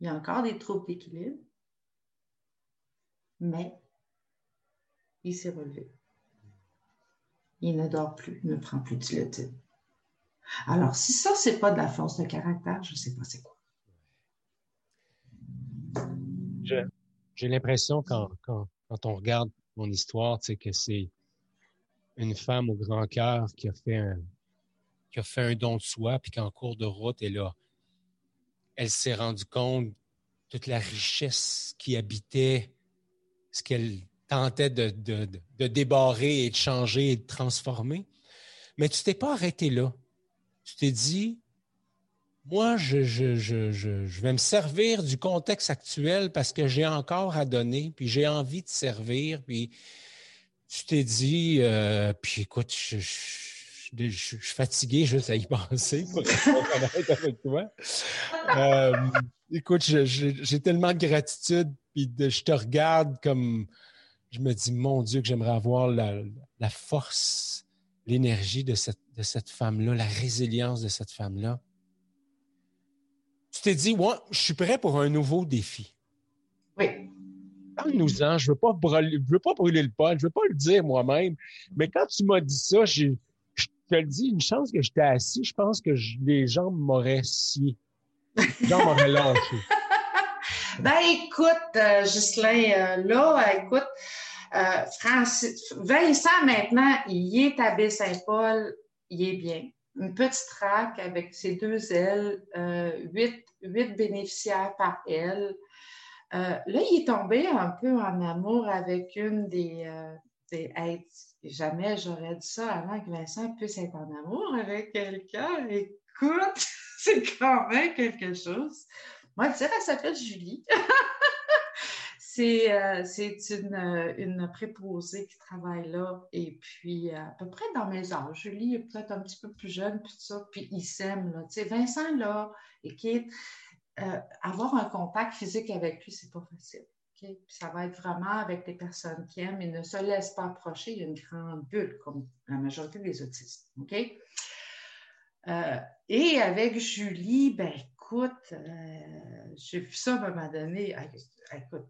Il 0.00 0.06
y 0.06 0.08
a 0.08 0.14
encore 0.14 0.42
des 0.42 0.58
troubles 0.58 0.86
d'équilibre, 0.86 1.38
mais 3.38 3.74
il 5.24 5.34
s'est 5.34 5.50
relevé. 5.50 5.90
Il 7.60 7.76
ne 7.76 7.88
dort 7.88 8.14
plus, 8.14 8.40
ne 8.44 8.56
prend 8.56 8.80
plus 8.80 8.96
de 8.96 9.50
Alors, 10.66 10.96
si 10.96 11.12
ça, 11.12 11.34
c'est 11.34 11.58
pas 11.58 11.70
de 11.70 11.76
la 11.76 11.88
force 11.88 12.18
de 12.18 12.24
caractère, 12.24 12.82
je 12.82 12.92
ne 12.92 12.96
sais 12.96 13.14
pas 13.14 13.24
c'est 13.24 13.42
quoi. 13.42 13.56
J'ai 17.34 17.48
l'impression 17.48 18.02
quand, 18.02 18.30
quand, 18.42 18.68
on 19.04 19.14
regarde 19.14 19.50
mon 19.76 19.90
histoire, 19.90 20.38
que 20.40 20.72
c'est 20.72 21.10
une 22.16 22.34
femme 22.34 22.70
au 22.70 22.74
grand 22.74 23.06
cœur 23.06 23.46
qui 23.56 23.68
a 23.68 23.72
fait 23.72 23.96
un, 23.96 24.20
qui 25.10 25.20
a 25.20 25.22
fait 25.22 25.42
un 25.42 25.54
don 25.54 25.76
de 25.76 25.82
soi, 25.82 26.18
puis 26.18 26.30
qu'en 26.30 26.50
cours 26.50 26.76
de 26.76 26.86
route, 26.86 27.20
elle, 27.22 27.42
elle 28.76 28.90
s'est 28.90 29.14
rendue 29.14 29.44
compte 29.44 29.86
de 29.86 29.94
toute 30.48 30.66
la 30.66 30.78
richesse 30.78 31.74
qui 31.78 31.96
habitait 31.96 32.72
ce 33.52 33.62
qu'elle 33.62 34.00
tentait 34.28 34.70
de, 34.70 35.66
débarrer 35.66 36.44
et 36.44 36.50
de 36.50 36.56
changer 36.56 37.12
et 37.12 37.16
de 37.16 37.26
transformer. 37.26 38.06
Mais 38.78 38.88
tu 38.88 39.02
t'es 39.02 39.14
pas 39.14 39.32
arrêté 39.32 39.70
là. 39.70 39.92
Tu 40.64 40.76
t'es 40.76 40.92
dit, 40.92 41.40
moi, 42.44 42.76
je, 42.76 42.98
vais 44.20 44.32
me 44.32 44.38
servir 44.38 45.02
du 45.02 45.18
contexte 45.18 45.70
actuel 45.70 46.30
parce 46.30 46.52
que 46.52 46.68
j'ai 46.68 46.86
encore 46.86 47.36
à 47.36 47.44
donner, 47.44 47.92
puis 47.94 48.08
j'ai 48.08 48.26
envie 48.26 48.62
de 48.62 48.68
servir, 48.68 49.42
puis 49.42 49.70
tu 50.68 50.84
t'es 50.84 51.02
dit, 51.02 51.58
euh, 51.60 52.12
puis 52.12 52.42
écoute, 52.42 52.72
je, 52.72 52.98
je, 53.96 54.08
suis 54.08 54.38
fatigué 54.38 55.04
juste 55.04 55.30
à 55.30 55.36
y 55.36 55.46
penser, 55.70 56.06
pour 56.12 56.22
être 56.22 57.10
avec 57.10 57.42
toi. 57.42 57.70
Euh, 58.56 58.92
écoute, 59.52 59.82
j'ai 59.82 60.60
tellement 60.60 60.92
de 60.92 61.06
gratitude, 61.06 61.72
puis 61.94 62.10
je 62.18 62.42
te 62.42 62.52
regarde 62.52 63.16
comme 63.22 63.66
je 64.30 64.40
me 64.40 64.52
dis, 64.52 64.72
mon 64.72 65.02
Dieu, 65.02 65.20
que 65.20 65.26
j'aimerais 65.26 65.50
avoir 65.50 65.88
la, 65.88 66.70
force, 66.70 67.66
l'énergie 68.06 68.64
de 68.64 68.74
cette, 68.74 69.00
de 69.16 69.22
cette 69.22 69.50
femme-là, 69.50 69.94
la 69.94 70.04
résilience 70.04 70.82
de 70.82 70.88
cette 70.88 71.10
femme-là. 71.10 71.60
Tu 73.50 73.62
t'es 73.62 73.74
dit, 73.74 73.92
ouais, 73.92 74.14
je 74.30 74.38
suis 74.38 74.54
prêt 74.54 74.78
pour 74.78 75.00
un 75.00 75.08
nouveau 75.08 75.44
défi. 75.44 75.94
Oui. 76.78 76.86
Parle-nous-en, 77.76 78.38
je 78.38 78.50
ne 78.50 78.54
veux, 78.54 78.58
pas 78.58 78.72
brûler, 78.72 79.18
veux 79.26 79.38
pas 79.40 79.54
brûler 79.54 79.82
le 79.82 79.90
pot, 79.90 80.10
je 80.10 80.14
ne 80.14 80.20
veux 80.22 80.30
pas 80.30 80.42
le 80.48 80.54
dire 80.54 80.84
moi-même, 80.84 81.34
mais 81.74 81.88
quand 81.88 82.06
tu 82.06 82.24
m'as 82.24 82.40
dit 82.40 82.58
ça, 82.58 82.84
j'ai 82.84 83.16
te 83.90 83.96
le 83.96 84.06
dis, 84.06 84.28
une 84.28 84.40
chance 84.40 84.70
que 84.72 84.80
j'étais 84.80 85.00
assis, 85.00 85.44
je 85.44 85.52
pense 85.52 85.80
que 85.80 85.90
les 86.22 86.46
jambes 86.46 86.78
m'auraient 86.78 87.22
scié. 87.24 87.76
Les 88.36 88.68
jambes 88.68 88.84
m'auraient 88.84 89.08
lâché. 89.08 89.56
ben 90.80 90.98
écoute, 91.24 91.76
euh, 91.76 92.04
euh 92.04 92.96
là, 93.04 93.38
euh, 93.38 93.62
écoute, 93.62 93.88
euh, 94.54 94.84
Francis, 95.00 95.74
Vincent 95.76 96.44
maintenant, 96.44 96.98
il 97.08 97.46
est 97.46 97.60
à 97.60 97.74
Baie-Saint-Paul, 97.74 98.76
il 99.10 99.28
est 99.28 99.36
bien. 99.36 99.68
Une 99.96 100.14
petite 100.14 100.46
traque 100.48 100.98
avec 101.00 101.34
ses 101.34 101.56
deux 101.56 101.92
ailes, 101.92 102.42
huit, 103.12 103.44
huit 103.62 103.96
bénéficiaires 103.96 104.74
par 104.78 105.02
aile. 105.08 105.56
là, 106.30 106.62
il 106.66 107.02
est 107.02 107.06
tombé 107.06 107.48
un 107.48 107.70
peu 107.80 107.98
en 107.98 108.22
amour 108.22 108.68
avec 108.68 109.16
une 109.16 109.48
des, 109.48 109.90
jamais 111.44 111.96
j'aurais 111.96 112.36
dit 112.36 112.46
ça 112.46 112.70
avant 112.72 113.00
que 113.00 113.10
Vincent 113.10 113.54
puisse 113.54 113.78
être 113.78 113.94
en 113.94 114.10
amour 114.24 114.54
avec 114.54 114.92
quelqu'un. 114.92 115.66
Écoute, 115.68 116.66
c'est 116.98 117.22
quand 117.38 117.68
même 117.68 117.94
quelque 117.94 118.34
chose. 118.34 118.84
Moi, 119.36 119.50
je 119.52 119.58
dirais, 119.58 119.70
elle 119.76 119.82
s'appelle 119.82 120.16
Julie. 120.16 120.64
c'est 122.18 122.72
euh, 122.72 123.04
une, 123.50 124.14
une, 124.18 124.50
préposée 124.52 125.26
qui 125.26 125.38
travaille 125.38 125.88
là. 125.88 126.22
Et 126.32 126.58
puis, 126.60 127.10
à 127.10 127.34
peu 127.38 127.48
près 127.48 127.64
dans 127.74 127.86
mes 127.86 128.12
âges. 128.12 128.42
Julie 128.42 128.74
est 128.74 128.80
peut-être 128.80 129.12
un 129.12 129.20
petit 129.20 129.38
peu 129.40 129.52
plus 129.52 129.68
jeune, 129.68 130.00
puis 130.02 130.14
ça. 130.18 130.46
Puis, 130.52 130.68
il 130.70 130.82
s'aime, 130.82 131.32
là. 131.32 131.42
Tu 131.44 131.60
sais, 131.60 131.64
Vincent, 131.64 132.16
là, 132.16 132.52
et 132.84 132.94
qui 132.96 133.30
euh, 134.00 134.20
avoir 134.42 134.74
un 134.74 134.84
contact 134.84 135.34
physique 135.34 135.70
avec 135.70 136.04
lui, 136.04 136.12
c'est 136.12 136.30
pas 136.30 136.42
facile 136.50 136.86
ça 137.48 137.68
va 137.70 137.86
être 137.86 138.00
vraiment 138.00 138.38
avec 138.38 138.66
les 138.66 138.74
personnes 138.74 139.26
qui 139.26 139.40
aiment 139.40 139.60
et 139.60 139.68
ne 139.68 139.82
se 139.82 139.96
laissent 140.02 140.34
pas 140.34 140.46
approcher. 140.46 140.92
Il 140.92 140.98
y 140.98 141.02
a 141.02 141.06
une 141.06 141.14
grande 141.14 141.66
bulle, 141.68 141.98
comme 142.04 142.28
la 142.48 142.56
majorité 142.56 142.98
des 142.98 143.22
autistes. 143.22 143.70
OK? 143.80 143.94
Euh, 145.48 145.80
et 146.08 146.40
avec 146.40 146.78
Julie, 146.78 147.54
ben 147.54 147.72
écoute, 147.72 148.52
euh, 148.52 149.54
j'ai 149.56 149.80
vu 149.80 149.92
ça 149.92 150.14
à 150.14 150.26
un 150.26 150.30
moment 150.30 150.50
donné. 150.50 150.96
Écoute, 151.52 151.88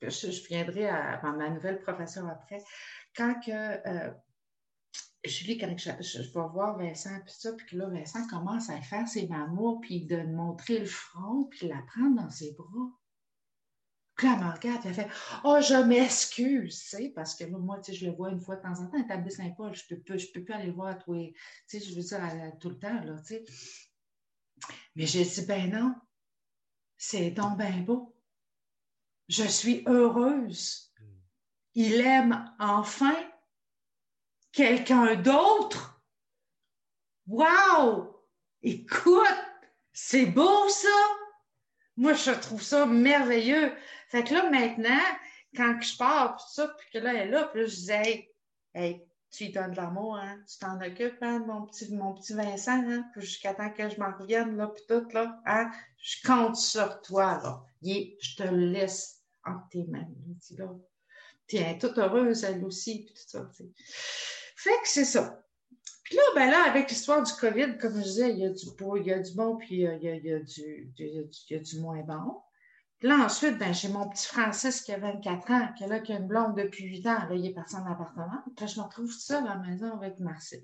je, 0.00 0.46
viendrai 0.46 0.88
à, 0.88 1.20
ma 1.22 1.50
nouvelle 1.50 1.80
profession 1.80 2.26
après. 2.28 2.62
Quand 3.16 3.40
que 3.40 3.50
euh, 3.50 4.10
Julie, 5.24 5.58
quand 5.58 5.76
je, 5.76 5.90
je, 6.00 6.22
vais 6.22 6.48
voir 6.52 6.78
Vincent, 6.78 7.20
puis 7.24 7.34
ça, 7.36 7.52
puis 7.52 7.66
que 7.66 7.76
là, 7.76 7.88
Vincent 7.88 8.26
commence 8.28 8.70
à 8.70 8.80
faire 8.80 9.06
ses 9.06 9.26
mamours, 9.26 9.80
puis 9.80 10.06
de 10.06 10.22
montrer 10.22 10.78
le 10.78 10.86
front, 10.86 11.44
puis 11.50 11.68
la 11.68 11.82
prendre 11.82 12.22
dans 12.22 12.30
ses 12.30 12.52
bras. 12.52 12.90
Puis 14.18 14.26
elle 14.26 14.40
me 14.40 14.52
regarde, 14.52 14.82
elle 14.84 14.94
fait 14.94 15.08
Oh, 15.44 15.60
je 15.60 15.76
m'excuse, 15.76 16.92
parce 17.14 17.36
que 17.36 17.44
moi, 17.44 17.78
tu 17.78 17.92
sais, 17.92 17.98
je 17.98 18.04
le 18.04 18.12
vois 18.16 18.30
une 18.30 18.40
fois 18.40 18.56
de 18.56 18.62
temps 18.62 18.80
en 18.80 18.88
temps, 18.88 19.06
à 19.08 19.14
à 19.14 19.30
Saint-Paul, 19.30 19.72
je 19.76 19.94
ne 19.94 20.00
peux, 20.00 20.18
je 20.18 20.26
peux 20.32 20.42
plus 20.42 20.54
aller 20.54 20.66
le 20.66 20.72
voir 20.72 20.98
toi, 20.98 21.16
tu 21.68 21.78
sais, 21.78 21.80
je 21.80 21.94
veux 21.94 22.02
dire, 22.02 22.52
tout 22.58 22.70
le 22.70 22.78
temps, 22.80 23.00
là, 23.04 23.16
tu 23.20 23.26
sais. 23.26 23.44
Mais 24.96 25.06
j'ai 25.06 25.22
dit 25.22 25.46
Ben 25.46 25.70
non, 25.70 25.94
c'est 26.96 27.30
donc 27.30 27.58
bien 27.58 27.78
beau. 27.82 28.12
Je 29.28 29.44
suis 29.44 29.84
heureuse. 29.86 30.92
Il 31.74 32.00
aime 32.00 32.52
enfin 32.58 33.14
quelqu'un 34.50 35.14
d'autre. 35.14 36.02
Wow! 37.28 38.26
Écoute, 38.62 39.44
c'est 39.92 40.26
beau 40.26 40.68
ça! 40.68 40.88
Moi, 41.98 42.12
je 42.12 42.30
trouve 42.30 42.62
ça 42.62 42.86
merveilleux. 42.86 43.72
Fait 44.08 44.22
que 44.22 44.32
là, 44.32 44.48
maintenant, 44.48 45.02
quand 45.56 45.80
je 45.80 45.96
pars, 45.96 46.36
puis 46.36 46.44
ça, 46.48 46.68
puis 46.78 46.86
que 46.92 46.98
là, 46.98 47.12
elle 47.12 47.28
est 47.28 47.30
là, 47.32 47.48
puis 47.48 47.62
là, 47.62 47.66
je 47.66 47.74
disais, 47.74 48.30
hey, 48.72 49.04
tu 49.32 49.44
lui 49.44 49.52
donnes 49.52 49.72
de 49.72 49.76
l'amour, 49.76 50.16
hein? 50.16 50.38
Tu 50.48 50.58
t'en 50.58 50.80
occupes, 50.80 51.20
hein, 51.22 51.40
mon 51.40 51.66
petit, 51.66 51.92
mon 51.92 52.14
petit 52.14 52.34
Vincent, 52.34 52.88
hein? 52.88 53.04
jusqu'à 53.16 53.52
temps 53.52 53.72
que 53.72 53.88
je 53.88 53.98
m'en 53.98 54.16
revienne, 54.16 54.56
là, 54.56 54.68
puis 54.68 54.84
tout, 54.88 55.08
là, 55.12 55.40
hein? 55.44 55.72
Je 56.00 56.24
compte 56.24 56.54
sur 56.54 57.02
toi, 57.02 57.40
là. 57.42 57.64
je 57.82 58.36
te 58.36 58.44
laisse 58.44 59.24
entre 59.44 59.68
tes 59.70 59.84
mains, 59.88 60.08
là. 60.56 60.68
Tiens, 61.48 61.78
toute 61.80 61.98
heureuse, 61.98 62.44
elle 62.44 62.64
aussi, 62.64 63.06
puis 63.06 63.14
tout 63.14 63.28
ça, 63.28 63.50
Fait 64.54 64.80
que 64.82 64.88
c'est 64.88 65.04
ça. 65.04 65.42
Puis 66.08 66.16
là, 66.16 66.22
ben 66.34 66.50
là, 66.50 66.64
avec 66.64 66.88
l'histoire 66.88 67.22
du 67.22 67.32
COVID, 67.34 67.76
comme 67.76 67.96
je 67.96 68.02
disais, 68.02 68.30
il 68.32 68.38
y 68.38 68.46
a 68.46 68.50
du 68.50 68.70
beau, 68.78 68.96
il 68.96 69.06
y 69.06 69.12
a 69.12 69.18
du 69.18 69.34
bon, 69.34 69.58
puis 69.58 69.74
il 69.74 69.80
y 69.80 69.86
a, 69.86 69.92
il 69.92 70.24
y 70.24 70.32
a, 70.32 70.38
du, 70.40 70.90
il 70.98 71.26
y 71.50 71.54
a 71.54 71.58
du 71.58 71.80
moins 71.80 72.00
bon. 72.00 72.40
Puis 72.98 73.08
là, 73.08 73.18
ensuite, 73.18 73.58
ben, 73.58 73.74
j'ai 73.74 73.88
mon 73.88 74.08
petit 74.08 74.26
Francis 74.26 74.80
qui 74.80 74.90
a 74.92 74.98
24 74.98 75.50
ans, 75.50 75.68
qui, 75.76 75.84
là, 75.84 76.00
qui 76.00 76.14
a 76.14 76.16
une 76.16 76.26
blonde 76.26 76.56
depuis 76.56 76.84
8 76.84 77.06
ans. 77.08 77.28
Là, 77.28 77.34
il 77.34 77.44
est 77.44 77.52
parti 77.52 77.76
en 77.76 77.84
appartement. 77.84 78.42
Puis 78.56 78.64
là, 78.64 78.66
je 78.66 78.80
me 78.80 78.84
retrouve 78.84 79.12
seule 79.12 79.46
à 79.46 79.54
la 79.54 79.56
maison 79.56 79.92
avec 79.92 80.18
Marcel. 80.18 80.62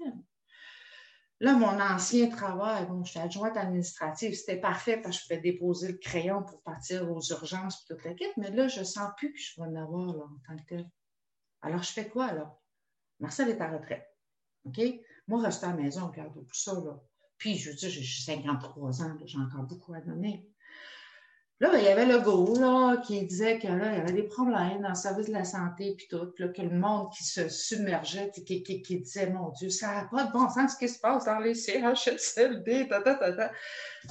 Là, 1.41 1.53
mon 1.53 1.79
ancien 1.79 2.31
travail, 2.31 2.87
bon, 2.87 3.05
j'étais 3.05 3.21
adjointe 3.21 3.57
administrative, 3.59 4.35
c'était 4.35 4.61
parfait 4.61 4.97
parce 4.97 5.19
que 5.19 5.23
je 5.23 5.29
pouvais 5.29 5.53
déposer 5.53 5.93
le 5.93 5.99
crayon 5.99 6.43
pour 6.43 6.63
partir 6.63 7.11
aux 7.11 7.21
urgences 7.21 7.83
et 7.83 7.93
toute 7.95 8.03
la 8.03 8.15
quête, 8.15 8.35
mais 8.39 8.51
là, 8.51 8.67
je 8.67 8.81
ne 8.81 8.85
sens 8.85 9.11
plus 9.19 9.33
que 9.33 9.39
je 9.39 9.61
vais 9.61 9.67
en 9.67 9.75
avoir 9.75 10.07
là, 10.07 10.25
en 10.25 10.39
tant 10.47 10.57
que 10.57 10.69
tel. 10.69 10.91
Alors, 11.61 11.83
je 11.83 11.93
fais 11.93 12.09
quoi, 12.09 12.33
là? 12.33 12.57
Marcel 13.21 13.51
est 13.51 13.61
à 13.61 13.69
retraite. 13.69 14.14
OK? 14.65 14.81
Moi, 15.29 15.43
rester 15.43 15.67
à 15.67 15.71
la 15.71 15.77
maison, 15.77 16.09
regarde 16.09 16.35
tout 16.35 16.47
ça, 16.53 16.75
là. 16.75 17.01
Puis, 17.39 17.57
je 17.57 17.71
veux 17.71 17.77
dire, 17.77 17.91
j'ai 17.91 18.03
53 18.03 19.03
ans, 19.03 19.19
j'ai 19.25 19.39
encore 19.39 19.65
beaucoup 19.65 19.95
à 19.95 20.01
donner. 20.01 20.49
Là, 21.61 21.71
ben, 21.71 21.79
il 21.79 21.85
y 21.85 21.89
avait 21.89 22.07
le 22.07 22.19
go 22.19 22.59
là, 22.59 22.97
qui 22.99 23.25
disait 23.27 23.59
qu'il 23.59 23.71
y 23.71 23.73
avait 23.73 24.13
des 24.13 24.25
problèmes 24.25 24.83
dans 24.83 24.89
le 24.89 24.95
service 24.95 25.29
de 25.29 25.33
la 25.33 25.45
santé, 25.45 25.95
puis 25.97 26.09
tout, 26.11 26.33
là, 26.39 26.49
que 26.49 26.63
le 26.63 26.77
monde 26.77 27.13
qui 27.17 27.23
se 27.23 27.49
submergeait, 27.49 28.33
qui, 28.33 28.63
qui, 28.63 29.01
disait, 29.01 29.31
mon 29.31 29.51
Dieu, 29.51 29.71
ça 29.71 29.95
n'a 29.95 30.05
pas 30.05 30.25
de 30.25 30.33
bon 30.33 30.49
sens 30.51 30.73
ce 30.73 30.79
qui 30.79 30.89
se 30.89 30.99
passe 30.99 31.25
dans 31.27 31.39
les 31.39 31.55
CHSLD, 31.55 32.89
ta, 32.89 33.01
ta, 33.03 33.15
ta, 33.15 33.33
ta. 33.33 33.53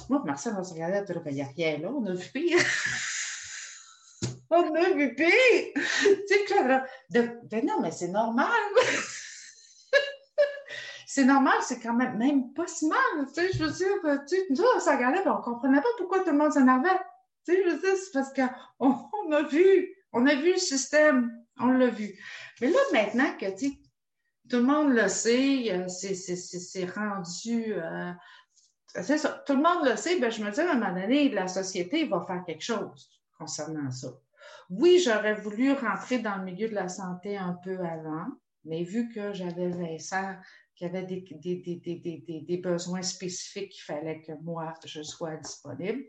Moi, 0.08 0.22
Marcel, 0.24 0.54
on 0.58 0.64
se 0.64 0.72
regardait, 0.72 1.02
ben, 1.02 1.22
il 1.26 1.34
n'y 1.34 1.42
a 1.42 1.46
rien 1.46 1.78
là, 1.78 1.92
on 1.92 2.06
a 2.06 2.14
vu 2.14 2.28
pire. 2.32 2.58
on 4.50 4.74
a 4.74 4.90
vu 4.94 5.14
pire. 5.14 5.28
tu 5.74 6.26
sais, 6.26 6.44
que 6.48 6.80
ben 7.10 7.66
non, 7.66 7.80
mais 7.82 7.90
c'est 7.90 8.08
normal. 8.08 8.48
c'est 11.14 11.24
normal, 11.24 11.54
c'est 11.60 11.78
quand 11.78 11.94
même, 11.94 12.18
même 12.18 12.52
pas 12.54 12.66
si 12.66 12.88
mal. 12.88 12.98
Tu 13.28 13.34
sais, 13.34 13.52
je 13.52 13.62
veux 13.62 13.70
dire, 13.70 14.24
tu, 14.28 14.34
nous, 14.50 14.64
on 14.74 14.80
se 14.80 14.90
regardait, 14.90 15.22
on 15.28 15.40
comprenait 15.40 15.80
pas 15.80 15.88
pourquoi 15.96 16.24
tout 16.24 16.32
le 16.32 16.38
monde 16.38 16.52
s'énervait. 16.52 16.88
Tu 17.46 17.54
sais, 17.54 17.62
je 17.62 17.70
veux 17.70 17.78
dire, 17.78 17.96
c'est 17.96 18.12
parce 18.12 18.32
qu'on 18.32 18.98
on 19.24 19.30
a 19.30 19.42
vu, 19.42 19.94
on 20.12 20.26
a 20.26 20.34
vu 20.34 20.54
le 20.54 20.58
système, 20.58 21.30
on 21.60 21.68
l'a 21.68 21.86
vu. 21.86 22.18
Mais 22.60 22.68
là, 22.68 22.78
maintenant 22.92 23.32
que, 23.38 23.56
tu 23.56 23.76
tout 24.50 24.56
le 24.56 24.64
monde 24.64 24.92
le 24.92 25.06
sait, 25.06 25.70
euh, 25.70 25.86
c'est 25.86 26.90
rendu... 26.90 27.74
Euh, 27.74 28.10
c'est 29.00 29.44
tout 29.44 29.54
le 29.54 29.62
monde 29.62 29.88
le 29.88 29.94
sait, 29.94 30.18
ben, 30.18 30.32
je 30.32 30.42
me 30.42 30.50
dis, 30.50 30.60
à 30.60 30.72
un 30.72 30.74
moment 30.74 31.00
donné, 31.00 31.28
la 31.28 31.46
société 31.46 32.08
va 32.08 32.24
faire 32.26 32.42
quelque 32.44 32.64
chose 32.64 33.08
concernant 33.38 33.92
ça. 33.92 34.08
Oui, 34.68 34.98
j'aurais 34.98 35.34
voulu 35.34 35.74
rentrer 35.74 36.18
dans 36.18 36.38
le 36.38 36.42
milieu 36.42 36.68
de 36.68 36.74
la 36.74 36.88
santé 36.88 37.36
un 37.36 37.56
peu 37.62 37.78
avant, 37.78 38.26
mais 38.64 38.82
vu 38.82 39.08
que 39.14 39.32
j'avais 39.32 39.68
Vincent 39.68 40.34
qui 40.74 40.84
avait 40.84 41.04
des, 41.04 42.60
besoins 42.62 43.02
spécifiques, 43.02 43.76
il 43.78 43.82
fallait 43.82 44.20
que 44.22 44.32
moi, 44.42 44.74
je 44.84 45.02
sois 45.02 45.36
disponible. 45.36 46.04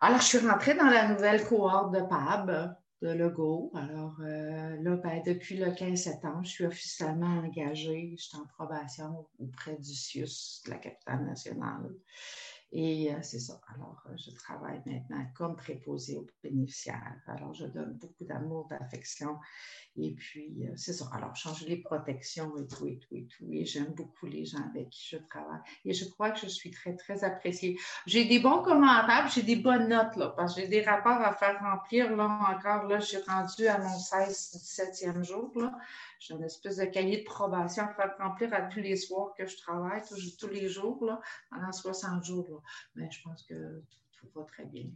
Alors, 0.00 0.20
je 0.20 0.26
suis 0.26 0.38
rentrée 0.38 0.74
dans 0.74 0.90
la 0.90 1.08
nouvelle 1.08 1.46
cohorte 1.46 1.94
de 1.94 2.00
PAB 2.00 2.74
de 3.02 3.08
Legault. 3.08 3.70
Alors, 3.74 4.16
euh, 4.20 4.76
là, 4.80 4.96
ben, 4.96 5.22
depuis 5.24 5.56
le 5.56 5.72
15 5.72 6.00
septembre, 6.00 6.40
je 6.44 6.50
suis 6.50 6.66
officiellement 6.66 7.38
engagée. 7.38 8.14
Je 8.16 8.22
suis 8.22 8.36
en 8.36 8.46
probation 8.46 9.28
auprès 9.38 9.76
du 9.76 9.94
CIUS, 9.94 10.62
de 10.64 10.70
la 10.70 10.78
capitale 10.78 11.24
nationale. 11.24 11.94
Et 12.74 13.12
euh, 13.12 13.18
c'est 13.20 13.38
ça. 13.38 13.60
Alors, 13.74 14.02
euh, 14.08 14.14
je 14.16 14.30
travaille 14.34 14.80
maintenant 14.86 15.22
comme 15.34 15.56
préposé 15.56 16.16
aux 16.16 16.26
bénéficiaires. 16.42 17.16
Alors, 17.26 17.52
je 17.52 17.66
donne 17.66 17.92
beaucoup 17.98 18.24
d'amour, 18.24 18.66
d'affection. 18.68 19.38
Et 19.96 20.12
puis, 20.12 20.66
euh, 20.66 20.72
c'est 20.74 20.94
ça. 20.94 21.04
Alors, 21.12 21.36
changer 21.36 21.66
les 21.66 21.76
protections 21.76 22.56
et 22.56 22.66
tout, 22.66 22.86
et 22.86 22.98
tout, 22.98 23.14
et 23.14 23.26
tout. 23.26 23.46
Et 23.52 23.66
j'aime 23.66 23.92
beaucoup 23.92 24.24
les 24.24 24.46
gens 24.46 24.64
avec 24.70 24.88
qui 24.88 25.06
je 25.10 25.18
travaille. 25.18 25.60
Et 25.84 25.92
je 25.92 26.06
crois 26.06 26.30
que 26.30 26.40
je 26.40 26.46
suis 26.46 26.70
très, 26.70 26.96
très 26.96 27.24
appréciée. 27.24 27.78
J'ai 28.06 28.24
des 28.24 28.38
bons 28.38 28.62
commentaires, 28.62 29.28
j'ai 29.28 29.42
des 29.42 29.56
bonnes 29.56 29.88
notes, 29.88 30.16
là, 30.16 30.32
parce 30.34 30.54
que 30.54 30.62
j'ai 30.62 30.68
des 30.68 30.80
rapports 30.80 31.20
à 31.20 31.34
faire 31.34 31.60
remplir. 31.60 32.16
Là, 32.16 32.56
encore, 32.56 32.88
là, 32.88 33.00
j'ai 33.00 33.18
rendu 33.18 33.66
à 33.66 33.76
mon 33.76 33.98
16, 33.98 34.78
17e 34.96 35.22
jour, 35.22 35.52
là. 35.56 35.78
J'ai 36.22 36.34
une 36.34 36.44
espèce 36.44 36.76
de 36.76 36.84
cahier 36.84 37.18
de 37.18 37.24
probation 37.24 37.82
à 37.82 37.94
faire 37.94 38.14
remplir 38.16 38.54
à 38.54 38.62
tous 38.62 38.78
les 38.78 38.94
soirs 38.94 39.34
que 39.36 39.44
je 39.44 39.56
travaille, 39.56 40.02
tous, 40.38 40.46
les 40.46 40.68
jours, 40.68 41.04
là, 41.04 41.20
pendant 41.50 41.72
60 41.72 42.24
jours. 42.24 42.48
Là. 42.48 42.58
Mais 42.94 43.10
je 43.10 43.20
pense 43.22 43.42
que 43.42 43.82
tout, 44.12 44.28
va 44.32 44.44
très 44.44 44.64
bien. 44.66 44.86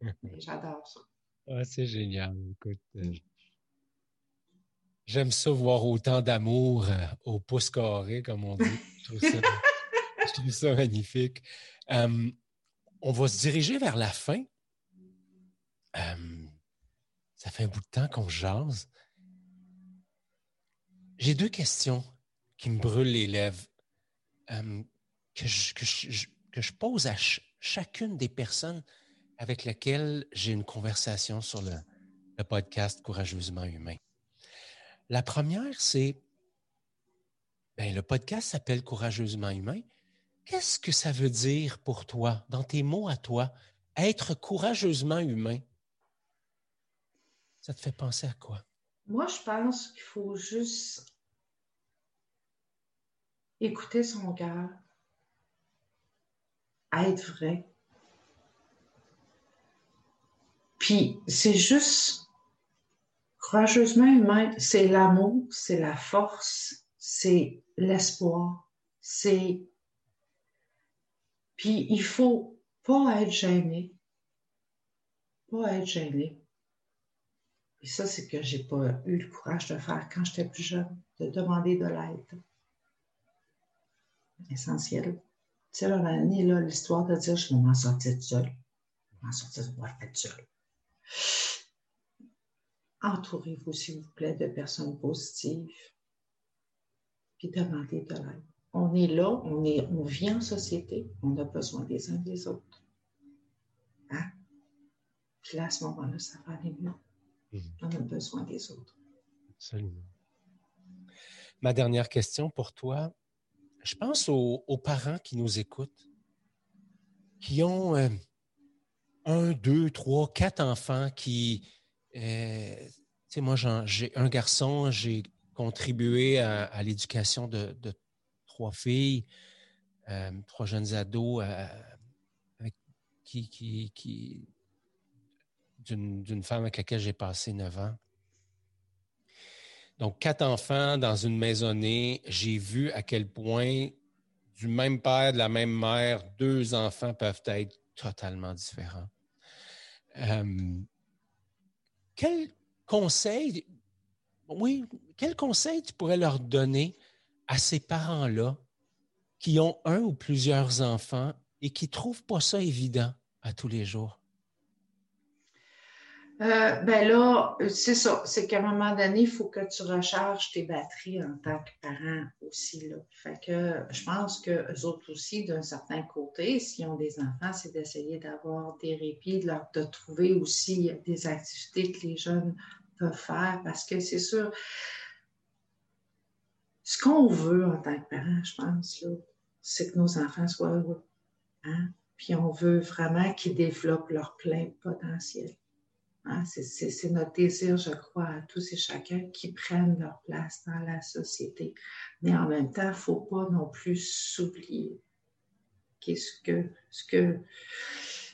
J'adore 0.38 0.86
ça. 0.86 1.00
Ah, 1.48 1.64
c'est 1.64 1.86
génial. 1.86 2.36
Écoute, 2.52 2.78
euh, 2.94 3.14
j'aime 5.06 5.32
ça 5.32 5.50
voir 5.50 5.84
autant 5.84 6.22
d'amour 6.22 6.88
euh, 6.88 7.06
au 7.24 7.40
pouce 7.40 7.68
carré, 7.68 8.22
comme 8.22 8.44
on 8.44 8.56
dit. 8.56 8.64
Je 9.02 10.32
trouve 10.32 10.50
ça, 10.50 10.74
magnifique. 10.76 11.42
Euh, 11.90 12.30
on 13.02 13.10
va 13.10 13.26
se 13.26 13.40
diriger 13.40 13.78
vers 13.78 13.96
la 13.96 14.08
fin. 14.08 14.44
ça 15.94 17.50
fait 17.50 17.64
un 17.64 17.68
bout 17.68 17.80
de 17.80 17.86
temps 17.90 18.08
qu'on 18.08 18.28
jase. 18.28 18.88
J'ai 21.18 21.34
deux 21.34 21.48
questions 21.48 22.04
qui 22.58 22.68
me 22.68 22.78
brûlent 22.78 23.12
les 23.12 23.26
lèvres, 23.26 23.62
euh, 24.50 24.82
que, 25.34 25.46
je, 25.46 26.72
pose 26.72 27.06
à 27.06 27.14
chacune 27.58 28.16
des 28.16 28.28
personnes 28.28 28.82
avec 29.38 29.64
lesquelles 29.64 30.26
j'ai 30.32 30.52
une 30.52 30.64
conversation 30.64 31.40
sur 31.40 31.62
le, 31.62 31.72
podcast 32.44 33.00
Courageusement 33.02 33.64
Humain. 33.64 33.96
La 35.08 35.22
première, 35.22 35.80
c'est, 35.80 36.20
ben, 37.78 37.94
le 37.94 38.02
podcast 38.02 38.48
s'appelle 38.48 38.82
Courageusement 38.82 39.48
Humain. 39.48 39.80
Qu'est-ce 40.44 40.78
que 40.78 40.92
ça 40.92 41.12
veut 41.12 41.30
dire 41.30 41.78
pour 41.78 42.04
toi, 42.04 42.44
dans 42.50 42.62
tes 42.62 42.82
mots 42.82 43.08
à 43.08 43.16
toi, 43.16 43.54
être 43.96 44.34
courageusement 44.34 45.18
humain? 45.18 45.58
Ça 47.62 47.72
te 47.72 47.80
fait 47.80 47.96
penser 47.96 48.26
à 48.26 48.34
quoi? 48.34 48.62
Moi, 49.06 49.26
je 49.28 49.40
pense 49.42 49.92
qu'il 49.92 50.02
faut 50.02 50.34
juste 50.34 51.14
écouter 53.60 54.02
son 54.02 54.34
cœur, 54.34 54.68
être 56.92 57.32
vrai. 57.32 57.68
Puis, 60.78 61.20
c'est 61.28 61.54
juste 61.54 62.28
courageusement 63.38 64.06
humain, 64.06 64.52
c'est 64.58 64.88
l'amour, 64.88 65.46
c'est 65.50 65.78
la 65.78 65.96
force, 65.96 66.86
c'est 66.98 67.62
l'espoir, 67.76 68.68
c'est. 69.00 69.62
Puis, 71.56 71.86
il 71.90 72.02
faut 72.02 72.60
pas 72.82 73.22
être 73.22 73.30
gêné. 73.30 73.94
Pas 75.48 75.74
être 75.74 75.86
gêné. 75.86 76.40
Et 77.82 77.86
ça, 77.86 78.06
c'est 78.06 78.26
que 78.26 78.42
j'ai 78.42 78.64
pas 78.64 79.00
eu 79.06 79.18
le 79.18 79.28
courage 79.28 79.68
de 79.68 79.78
faire 79.78 80.08
quand 80.12 80.24
j'étais 80.24 80.48
plus 80.48 80.62
jeune, 80.62 81.00
de 81.20 81.28
demander 81.28 81.76
de 81.76 81.86
l'aide. 81.86 82.42
Essentiel. 84.50 85.14
Tu 85.14 85.20
sais, 85.72 85.88
là, 85.88 85.98
l'année, 85.98 86.44
là, 86.44 86.60
l'histoire 86.60 87.04
de 87.04 87.16
dire 87.16 87.36
je 87.36 87.54
vais 87.54 87.60
m'en 87.60 87.74
sortir 87.74 88.20
seul. 88.22 88.44
Je 88.44 88.48
vais 88.48 89.22
m'en 89.22 89.32
sortir, 89.32 89.62
je 89.62 89.70
vais 89.80 90.06
être 90.06 90.16
seul. 90.16 90.46
Entourez-vous, 93.02 93.72
s'il 93.72 94.00
vous 94.00 94.10
plaît, 94.12 94.34
de 94.34 94.46
personnes 94.46 94.98
positives. 94.98 95.70
Puis 97.38 97.50
demandez 97.50 98.02
de 98.02 98.14
l'aide. 98.14 98.42
On 98.72 98.94
est 98.94 99.06
là, 99.06 99.30
on, 99.30 99.64
est, 99.64 99.86
on 99.88 100.02
vit 100.02 100.30
en 100.30 100.40
société, 100.40 101.10
on 101.22 101.36
a 101.38 101.44
besoin 101.44 101.84
des 101.84 102.10
uns 102.10 102.16
des 102.16 102.46
autres. 102.46 102.84
Hein? 104.10 104.30
Puis 105.40 105.56
là, 105.56 105.66
à 105.66 105.70
ce 105.70 105.84
moment-là, 105.84 106.18
ça 106.18 106.38
va 106.46 106.54
aller 106.54 106.74
mieux. 106.80 106.92
Mhm. 107.52 107.62
On 107.82 107.90
a 107.90 108.00
besoin 108.00 108.42
des 108.44 108.70
autres. 108.70 108.96
Absolument. 109.50 110.04
Ma 111.62 111.72
dernière 111.72 112.08
question 112.08 112.50
pour 112.50 112.72
toi, 112.72 113.14
je 113.82 113.94
pense 113.94 114.28
aux, 114.28 114.80
parents 114.82 115.18
qui 115.18 115.36
nous 115.36 115.58
écoutent, 115.58 116.08
qui 117.40 117.62
ont 117.62 117.96
euh, 117.96 118.08
un, 119.24 119.52
deux, 119.52 119.90
trois, 119.90 120.32
quatre 120.32 120.60
enfants 120.60 121.10
qui... 121.10 121.68
Euh, 122.16 122.74
tu 122.84 122.92
sais, 123.28 123.40
moi, 123.40 123.56
j'ai 123.86 124.16
un 124.16 124.28
garçon, 124.28 124.90
j'ai 124.90 125.22
contribué 125.54 126.38
à, 126.38 126.82
l'éducation 126.82 127.48
de, 127.48 127.76
trois 128.46 128.72
filles, 128.72 129.24
euh, 130.08 130.32
trois 130.46 130.66
jeunes 130.66 130.94
ados 130.94 131.44
qui, 133.24 133.48
qui 133.48 134.48
d'une 135.94 136.42
femme 136.42 136.62
avec 136.62 136.76
laquelle 136.76 137.00
j'ai 137.00 137.12
passé 137.12 137.52
neuf 137.52 137.78
ans. 137.78 137.96
Donc, 139.98 140.18
quatre 140.18 140.42
enfants 140.42 140.98
dans 140.98 141.16
une 141.16 141.38
maisonnée, 141.38 142.20
j'ai 142.26 142.58
vu 142.58 142.90
à 142.92 143.02
quel 143.02 143.28
point 143.28 143.88
du 144.54 144.68
même 144.68 145.00
père, 145.00 145.32
de 145.32 145.38
la 145.38 145.48
même 145.48 145.72
mère, 145.72 146.22
deux 146.38 146.74
enfants 146.74 147.14
peuvent 147.14 147.42
être 147.46 147.78
totalement 147.94 148.54
différents. 148.54 149.08
Euh, 150.18 150.80
quel 152.14 152.48
conseil, 152.86 153.66
oui, 154.48 154.84
quel 155.16 155.36
conseil 155.36 155.82
tu 155.82 155.92
pourrais 155.92 156.16
leur 156.16 156.40
donner 156.40 156.96
à 157.46 157.58
ces 157.58 157.80
parents-là 157.80 158.56
qui 159.38 159.60
ont 159.60 159.78
un 159.84 160.00
ou 160.00 160.12
plusieurs 160.12 160.80
enfants 160.80 161.34
et 161.60 161.70
qui 161.70 161.86
ne 161.86 161.90
trouvent 161.90 162.24
pas 162.24 162.40
ça 162.40 162.60
évident 162.60 163.12
à 163.42 163.52
tous 163.52 163.68
les 163.68 163.84
jours? 163.84 164.20
Euh, 166.42 166.82
ben 166.82 167.08
là, 167.08 167.56
c'est 167.68 167.94
ça. 167.94 168.22
C'est 168.26 168.46
qu'à 168.46 168.58
un 168.58 168.72
moment 168.72 168.94
donné, 168.94 169.22
il 169.22 169.28
faut 169.28 169.48
que 169.48 169.60
tu 169.74 169.82
recharges 169.82 170.52
tes 170.52 170.64
batteries 170.64 171.22
en 171.22 171.38
tant 171.38 171.58
que 171.58 171.70
parent 171.80 172.26
aussi. 172.42 172.88
Là. 172.88 172.96
Fait 173.10 173.40
que 173.42 173.84
je 173.90 174.04
pense 174.04 174.40
que 174.40 174.50
eux 174.50 174.84
autres 174.84 175.10
aussi, 175.10 175.46
d'un 175.46 175.62
certain 175.62 176.02
côté, 176.02 176.60
s'ils 176.60 176.86
ont 176.86 176.96
des 176.96 177.18
enfants, 177.18 177.54
c'est 177.54 177.72
d'essayer 177.72 178.18
d'avoir 178.18 178.76
des 178.78 178.96
répits, 178.96 179.40
de, 179.40 179.46
leur, 179.46 179.66
de 179.74 179.84
trouver 179.84 180.34
aussi 180.34 180.92
des 181.06 181.26
activités 181.26 181.92
que 181.92 182.06
les 182.06 182.16
jeunes 182.18 182.54
peuvent 182.98 183.16
faire. 183.16 183.62
Parce 183.64 183.86
que 183.86 183.98
c'est 183.98 184.18
sûr, 184.18 184.52
ce 186.82 187.02
qu'on 187.02 187.28
veut 187.28 187.64
en 187.64 187.80
tant 187.80 187.98
que 187.98 188.08
parent, 188.10 188.44
je 188.44 188.54
pense, 188.56 189.04
c'est 189.62 189.90
que 189.90 189.98
nos 189.98 190.18
enfants 190.18 190.48
soient 190.48 190.68
heureux. 190.68 191.02
Hein? 191.64 191.88
puis 192.16 192.34
on 192.34 192.50
veut 192.50 192.78
vraiment 192.78 193.32
qu'ils 193.34 193.54
développent 193.54 194.10
leur 194.10 194.36
plein 194.36 194.70
potentiel. 194.82 195.54
Hein, 196.28 196.44
c'est 196.44 197.10
notre 197.10 197.32
désir, 197.34 197.76
je 197.76 197.90
crois, 197.90 198.26
à 198.26 198.42
tous 198.42 198.72
et 198.72 198.76
chacun 198.76 199.30
qui 199.30 199.52
prennent 199.52 199.96
leur 200.00 200.20
place 200.22 200.64
dans 200.66 200.80
la 200.80 201.00
société. 201.00 201.72
Mais 202.20 202.36
en 202.36 202.48
même 202.48 202.72
temps, 202.72 202.82
il 202.82 202.88
ne 202.88 202.94
faut 202.94 203.20
pas 203.20 203.48
non 203.50 203.68
plus 203.68 203.96
s'oublier. 203.96 205.00
Qu'est-ce 206.00 206.42
que, 206.42 206.68
ce 206.90 207.04
que, 207.04 207.38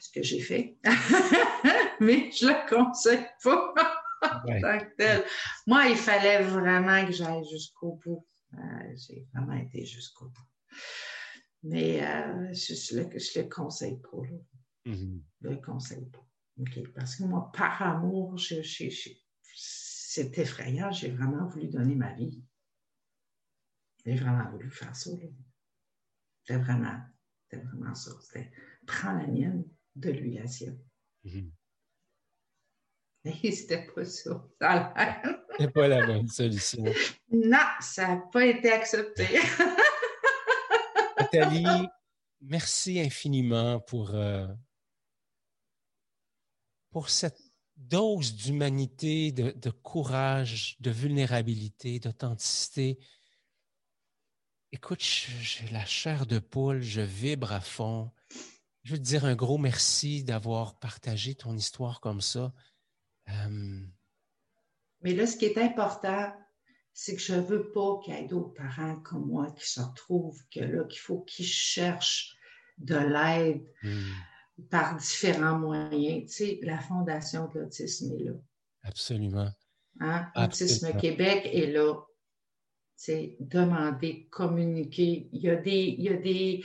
ce 0.01 0.11
que 0.11 0.23
j'ai 0.23 0.41
fait. 0.41 0.79
Mais 2.01 2.31
je 2.33 2.47
ne 2.47 2.53
le 2.53 2.69
conseille 2.69 3.27
pas 3.43 3.75
Moi, 5.67 5.89
il 5.89 5.97
fallait 5.97 6.43
vraiment 6.43 7.05
que 7.05 7.13
j'aille 7.13 7.47
jusqu'au 7.51 8.01
bout. 8.05 8.27
Euh, 8.55 8.95
j'ai 8.97 9.27
vraiment 9.35 9.61
été 9.61 9.85
jusqu'au 9.85 10.27
bout. 10.27 10.79
Mais 11.63 12.03
euh, 12.03 12.53
je 12.53 12.97
ne 12.97 13.03
le, 13.03 13.49
conseille 13.49 13.99
pas. 14.01 14.19
Mm-hmm. 14.87 15.21
Je 15.43 15.49
le 15.49 15.57
conseille 15.57 16.07
pas. 16.07 16.27
Parce 16.95 17.17
que 17.17 17.25
moi, 17.25 17.51
par 17.53 17.83
amour, 17.83 18.39
c'est 18.39 20.39
effrayant. 20.39 20.93
J'ai 20.93 21.11
vraiment 21.11 21.47
voulu 21.47 21.69
donner 21.69 21.95
ma 21.95 22.13
vie. 22.15 22.43
J'ai 24.05 24.17
vraiment 24.17 24.51
voulu 24.51 24.71
faire 24.71 24.95
ça. 24.95 25.11
C'était 26.45 26.61
vraiment, 26.61 27.01
vraiment 27.51 27.95
ça. 27.95 28.11
C'était 28.21 28.51
prends 28.87 29.13
la 29.13 29.27
mienne, 29.27 29.65
de 29.95 30.11
lui 30.11 30.35
la 30.35 30.47
sienne. 30.47 30.79
Mm-hmm. 31.25 31.53
Mais 33.25 33.53
c'était 33.53 33.87
pas 33.87 34.05
ça. 34.05 34.45
C'était 35.53 35.71
pas 35.71 35.87
la 35.87 36.05
bonne 36.05 36.27
solution. 36.27 36.83
Non, 37.31 37.59
ça 37.81 38.09
n'a 38.09 38.17
pas 38.17 38.45
été 38.45 38.73
accepté. 38.73 39.25
Nathalie, 41.19 41.89
merci 42.41 42.99
infiniment 42.99 43.79
pour, 43.79 44.17
euh, 44.17 44.49
pour 46.93 47.09
cette 47.09 47.41
dose 47.77 48.37
d'humanité, 48.37 49.33
de, 49.33 49.71
courage, 49.71 50.77
de 50.81 50.91
vulnérabilité, 50.91 51.99
d'authenticité. 51.99 52.99
Écoute, 54.71 55.03
j'ai 55.03 55.69
la 55.69 55.85
chair 55.85 56.27
de 56.27 56.39
poule, 56.39 56.81
je 56.81 57.01
vibre 57.01 57.53
à 57.53 57.61
fond. 57.61 58.11
Je 58.85 58.93
veux 58.93 58.99
te 58.99 59.03
dire 59.03 59.25
un 59.25 59.35
gros 59.35 59.59
merci 59.59 60.23
d'avoir 60.23 60.79
partagé 60.79 61.35
ton 61.35 61.57
histoire 61.57 62.01
comme 62.01 62.21
ça. 62.21 62.53
Euh, 63.29 63.81
Mais 65.01 65.15
là, 65.15 65.27
ce 65.27 65.37
qui 65.37 65.47
est 65.47 65.59
important, 65.59 66.33
c'est 66.93 67.17
que 67.17 67.23
je 67.23 67.35
ne 67.35 67.41
veux 67.41 67.73
pas 67.73 68.01
qu'il 68.05 68.15
y 68.15 68.19
ait 68.19 68.27
d'autres 68.27 68.55
parents 68.55 69.01
comme 69.01 69.27
moi 69.27 69.51
qui 69.53 69.69
se 69.69 69.81
retrouvent, 69.81 70.43
que 70.51 70.61
là, 70.61 70.85
qu'il 70.85 71.01
faut 71.01 71.21
qu'ils 71.21 71.47
cherchent 71.47 72.37
de 72.79 72.97
l'aide. 72.97 73.65
Hmm 73.83 74.13
par 74.71 74.97
différents 74.97 75.59
moyens. 75.59 76.31
Tu 76.31 76.33
sais, 76.33 76.61
la 76.63 76.79
Fondation 76.79 77.49
de 77.49 77.61
l'autisme 77.61 78.13
est 78.19 78.25
là. 78.25 78.33
Absolument. 78.83 79.51
Hein? 80.01 80.27
Autisme 80.37 80.97
Québec 80.99 81.49
est 81.53 81.73
là. 81.73 81.95
C'est 83.05 83.35
demander, 83.41 84.29
communiquer. 84.31 85.29
Il 85.33 85.43
y 85.43 85.51
a 85.51 85.57
des, 85.57 85.97
il 85.99 86.05
y 86.05 86.09
a 86.09 86.17
des, 86.17 86.63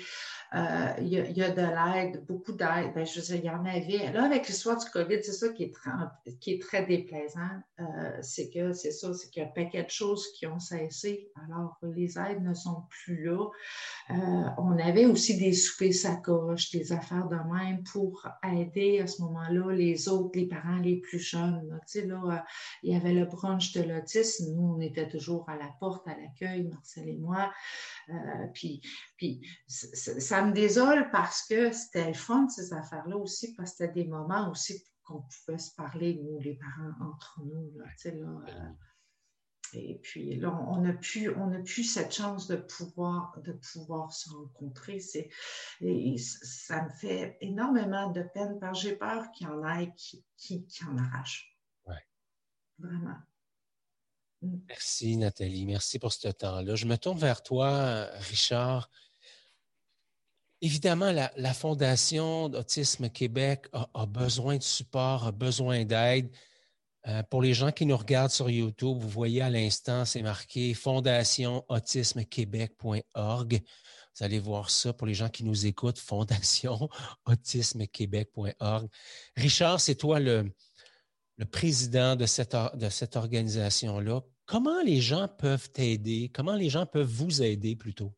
euh, 0.55 0.93
il, 1.01 1.09
y 1.09 1.43
a, 1.43 1.49
de 1.49 1.61
l'aide, 1.61 2.23
beaucoup 2.25 2.53
d'aide. 2.53 2.93
Ben, 2.93 3.05
je 3.05 3.19
dire, 3.19 3.35
il 3.35 3.43
y 3.43 3.49
en 3.49 3.65
avait. 3.65 4.13
Là, 4.13 4.25
avec 4.25 4.47
l'histoire 4.47 4.77
du 4.77 4.89
COVID, 4.91 5.21
c'est 5.23 5.33
ça 5.33 5.49
qui 5.49 5.63
est, 5.63 5.73
très, 5.73 5.91
qui 6.39 6.53
est 6.53 6.61
très 6.61 6.85
déplaisant. 6.85 7.59
Euh, 7.79 7.83
c'est 8.21 8.49
que 8.49 8.71
c'est 8.71 8.91
ça, 8.91 9.13
c'est 9.13 9.29
qu'il 9.29 9.41
y 9.41 9.45
a 9.45 9.49
un 9.49 9.51
paquet 9.51 9.83
de 9.83 9.89
choses 9.89 10.27
qui 10.33 10.47
ont 10.47 10.59
cessé. 10.59 11.29
Alors, 11.43 11.77
les 11.81 12.17
aides 12.17 12.43
ne 12.43 12.53
sont 12.53 12.83
plus 12.89 13.25
là. 13.25 13.49
Euh, 14.11 14.13
on 14.59 14.77
avait 14.77 15.05
aussi 15.05 15.37
des 15.37 15.53
soupers 15.53 15.91
sacoches, 15.91 16.71
des 16.71 16.93
affaires 16.93 17.27
de 17.27 17.35
même 17.35 17.83
pour 17.83 18.25
aider 18.43 18.99
à 18.99 19.07
ce 19.07 19.23
moment-là 19.23 19.73
les 19.73 20.07
autres, 20.07 20.37
les 20.37 20.45
parents 20.45 20.77
les 20.77 20.97
plus 20.97 21.19
jeunes. 21.19 21.77
Tu 21.87 22.01
sais, 22.01 22.05
là, 22.05 22.45
il 22.83 22.93
y 22.93 22.95
avait 22.95 23.13
le 23.13 23.25
brunch 23.25 23.73
de 23.73 23.81
l'autisme. 23.81 24.53
Nous, 24.55 24.75
on 24.77 24.79
était 24.79 25.09
toujours 25.09 25.49
à 25.49 25.57
la 25.57 25.69
porte, 25.79 26.07
à 26.07 26.15
l'accueil, 26.27 26.67
Marcel 26.67 27.09
et 27.09 27.17
moi. 27.17 27.51
puis, 28.53 28.81
puis 29.17 29.41
ça 29.67 30.43
me 30.43 30.53
désole 30.53 31.09
parce 31.11 31.45
que 31.47 31.71
c'était 31.71 32.07
le 32.07 32.13
fun, 32.13 32.47
ces 32.49 32.73
affaires-là 32.73 33.17
aussi, 33.17 33.53
parce 33.55 33.71
que 33.71 33.77
c'était 33.77 34.03
des 34.03 34.07
moments 34.07 34.49
aussi 34.51 34.83
qu'on 35.07 35.21
pouvait 35.21 35.57
se 35.57 35.73
parler, 35.73 36.19
nous, 36.21 36.39
les 36.39 36.55
parents, 36.55 37.09
entre 37.09 37.41
nous. 37.43 37.71
Là, 37.77 37.85
euh, 38.05 38.69
et 39.73 39.99
puis 40.01 40.35
là, 40.35 40.53
on 40.67 40.81
n'a 40.81 40.93
plus, 40.93 41.33
on 41.35 41.51
a 41.51 41.59
plus 41.59 41.83
cette 41.83 42.13
chance 42.13 42.47
de 42.47 42.57
pouvoir, 42.57 43.37
de 43.43 43.53
pouvoir 43.53 44.11
se 44.11 44.29
rencontrer. 44.29 44.99
C'est, 44.99 45.29
et 45.81 46.17
ça 46.17 46.83
me 46.83 46.89
fait 46.89 47.37
énormément 47.41 48.11
de 48.11 48.21
peine 48.21 48.59
parce 48.59 48.81
que 48.81 48.89
j'ai 48.89 48.95
peur 48.95 49.31
qu'il 49.31 49.47
y 49.47 49.49
en 49.49 49.65
ait 49.67 49.93
qui, 49.95 50.25
qui, 50.35 50.65
qui 50.65 50.83
en 50.85 50.97
arrachent. 50.97 51.57
Ouais. 51.85 52.05
Vraiment. 52.79 53.17
Mm. 54.41 54.57
Merci 54.67 55.17
Nathalie, 55.17 55.65
merci 55.65 55.99
pour 55.99 56.13
ce 56.13 56.27
temps-là. 56.27 56.75
Je 56.75 56.85
me 56.85 56.97
tourne 56.97 57.17
vers 57.17 57.41
toi, 57.43 58.05
Richard. 58.29 58.89
Évidemment, 60.61 61.11
la, 61.11 61.53
Fondation 61.53 62.49
d'Autisme 62.49 63.09
Québec 63.09 63.67
a, 63.73 64.05
besoin 64.07 64.57
de 64.57 64.63
support, 64.63 65.27
a 65.27 65.31
besoin 65.31 65.85
d'aide. 65.85 66.31
Euh, 67.07 67.21
pour 67.23 67.41
les 67.43 67.53
gens 67.53 67.71
qui 67.71 67.85
nous 67.85 67.95
regardent 67.95 68.31
sur 68.31 68.49
YouTube, 68.49 68.97
vous 68.99 69.07
voyez 69.07 69.41
à 69.41 69.51
l'instant, 69.51 70.03
c'est 70.03 70.23
marqué 70.23 70.73
fondationautismequebec.org. 70.73 73.61
Vous 74.17 74.25
allez 74.25 74.39
voir 74.39 74.71
ça 74.71 74.93
pour 74.93 75.05
les 75.05 75.13
gens 75.13 75.29
qui 75.29 75.43
nous 75.43 75.67
écoutent, 75.67 75.99
fondationautismequebec.org. 75.99 78.87
Richard, 79.35 79.79
c'est 79.79 79.93
toi 79.93 80.19
le, 80.19 80.51
président 81.45 82.15
de 82.15 82.25
cette, 82.25 83.15
organisation-là. 83.15 84.21
Comment 84.45 84.81
les 84.81 85.01
gens 85.01 85.27
peuvent 85.27 85.69
t'aider? 85.71 86.31
Comment 86.33 86.55
les 86.55 86.69
gens 86.69 86.85
peuvent 86.85 87.07
vous 87.07 87.43
aider 87.43 87.75
plutôt? 87.75 88.13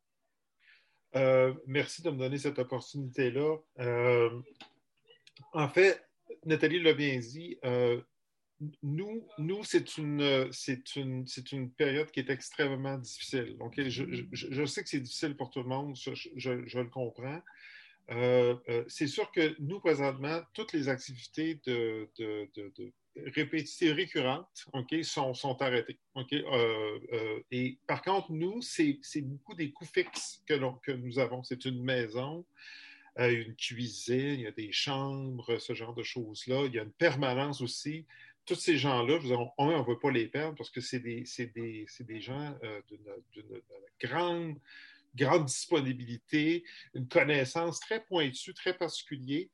Euh, 1.16 1.54
merci 1.66 2.02
de 2.02 2.12
me 2.12 2.18
donner 2.18 2.38
cette 2.38 2.60
opportunité-là. 2.60 3.58
Euh, 3.80 4.30
en 5.54 5.68
fait, 5.68 6.02
Nathalie 6.46 6.82
l'a 6.82 6.94
bien 6.94 7.18
dit, 7.18 7.58
euh, 7.66 8.00
nous, 8.84 9.28
nous 9.38 9.64
c'est 9.64 9.98
une, 9.98 10.50
une, 10.96 11.26
une, 11.52 11.72
période 11.72 12.12
qui 12.12 12.20
est 12.20 12.30
extrêmement 12.30 12.98
difficile. 12.98 13.58
Donc, 13.58 13.74
je, 13.80 14.66
sais 14.66 14.84
que 14.84 14.90
c'est 14.90 15.00
difficile 15.00 15.36
pour 15.36 15.50
tout 15.50 15.64
le 15.64 15.70
monde, 15.70 15.96
je, 15.96 16.50
le 16.52 16.90
comprends. 16.90 17.42
c'est 18.88 19.08
sûr 19.08 19.32
que 19.32 19.56
nous, 19.60 19.80
présentement, 19.80 20.42
toutes 20.54 20.74
les 20.74 20.90
activités 20.90 21.60
de, 21.66 22.08
répétitives 23.28 23.94
récurrentes 23.94 24.66
okay, 24.74 25.04
sont, 25.04 25.34
sont 25.34 25.62
arrêtées. 25.62 25.98
Okay? 26.16 26.44
Euh, 26.46 27.00
euh, 27.14 27.40
et 27.52 27.78
par 27.88 28.02
contre, 28.02 28.32
nous, 28.32 28.62
c'est 28.62 29.00
beaucoup 29.22 29.56
des 29.56 29.72
coûts 29.72 29.86
fixes 29.86 30.44
que, 30.48 30.56
que 30.82 30.92
nous 30.92 31.20
avons. 31.20 31.44
C'est 31.44 31.66
une 31.66 31.84
maison, 31.84 32.46
euh, 33.20 33.46
une 33.46 33.56
cuisine, 33.56 34.40
il 34.40 34.42
y 34.42 34.48
a 34.48 34.52
des 34.52 34.72
chambres, 34.72 35.58
ce 35.60 35.74
genre 35.74 35.94
de 35.94 36.04
choses-là. 36.04 36.66
Il 36.66 36.74
y 36.74 36.80
a 36.80 36.84
une 36.84 36.92
permanence 36.92 37.62
aussi. 37.62 38.06
Tous 38.46 38.56
ces 38.56 38.78
gens-là, 38.78 39.20
on 39.58 39.78
ne 39.78 39.88
veut 39.88 40.00
pas 40.00 40.12
les 40.12 40.28
perdre 40.28 40.56
parce 40.56 40.72
que 40.72 40.82
c'est 40.82 41.00
des, 41.00 41.24
des, 41.38 41.86
des, 42.00 42.22
gens 42.22 42.58
d'une 42.88 43.62
grande, 44.02 44.58
grande 45.16 45.46
disponibilité, 45.46 46.64
une 46.96 47.08
connaissance 47.08 47.80
très 47.80 48.04
pointue, 48.04 48.56
très 48.56 48.76
particulière. 48.76 49.46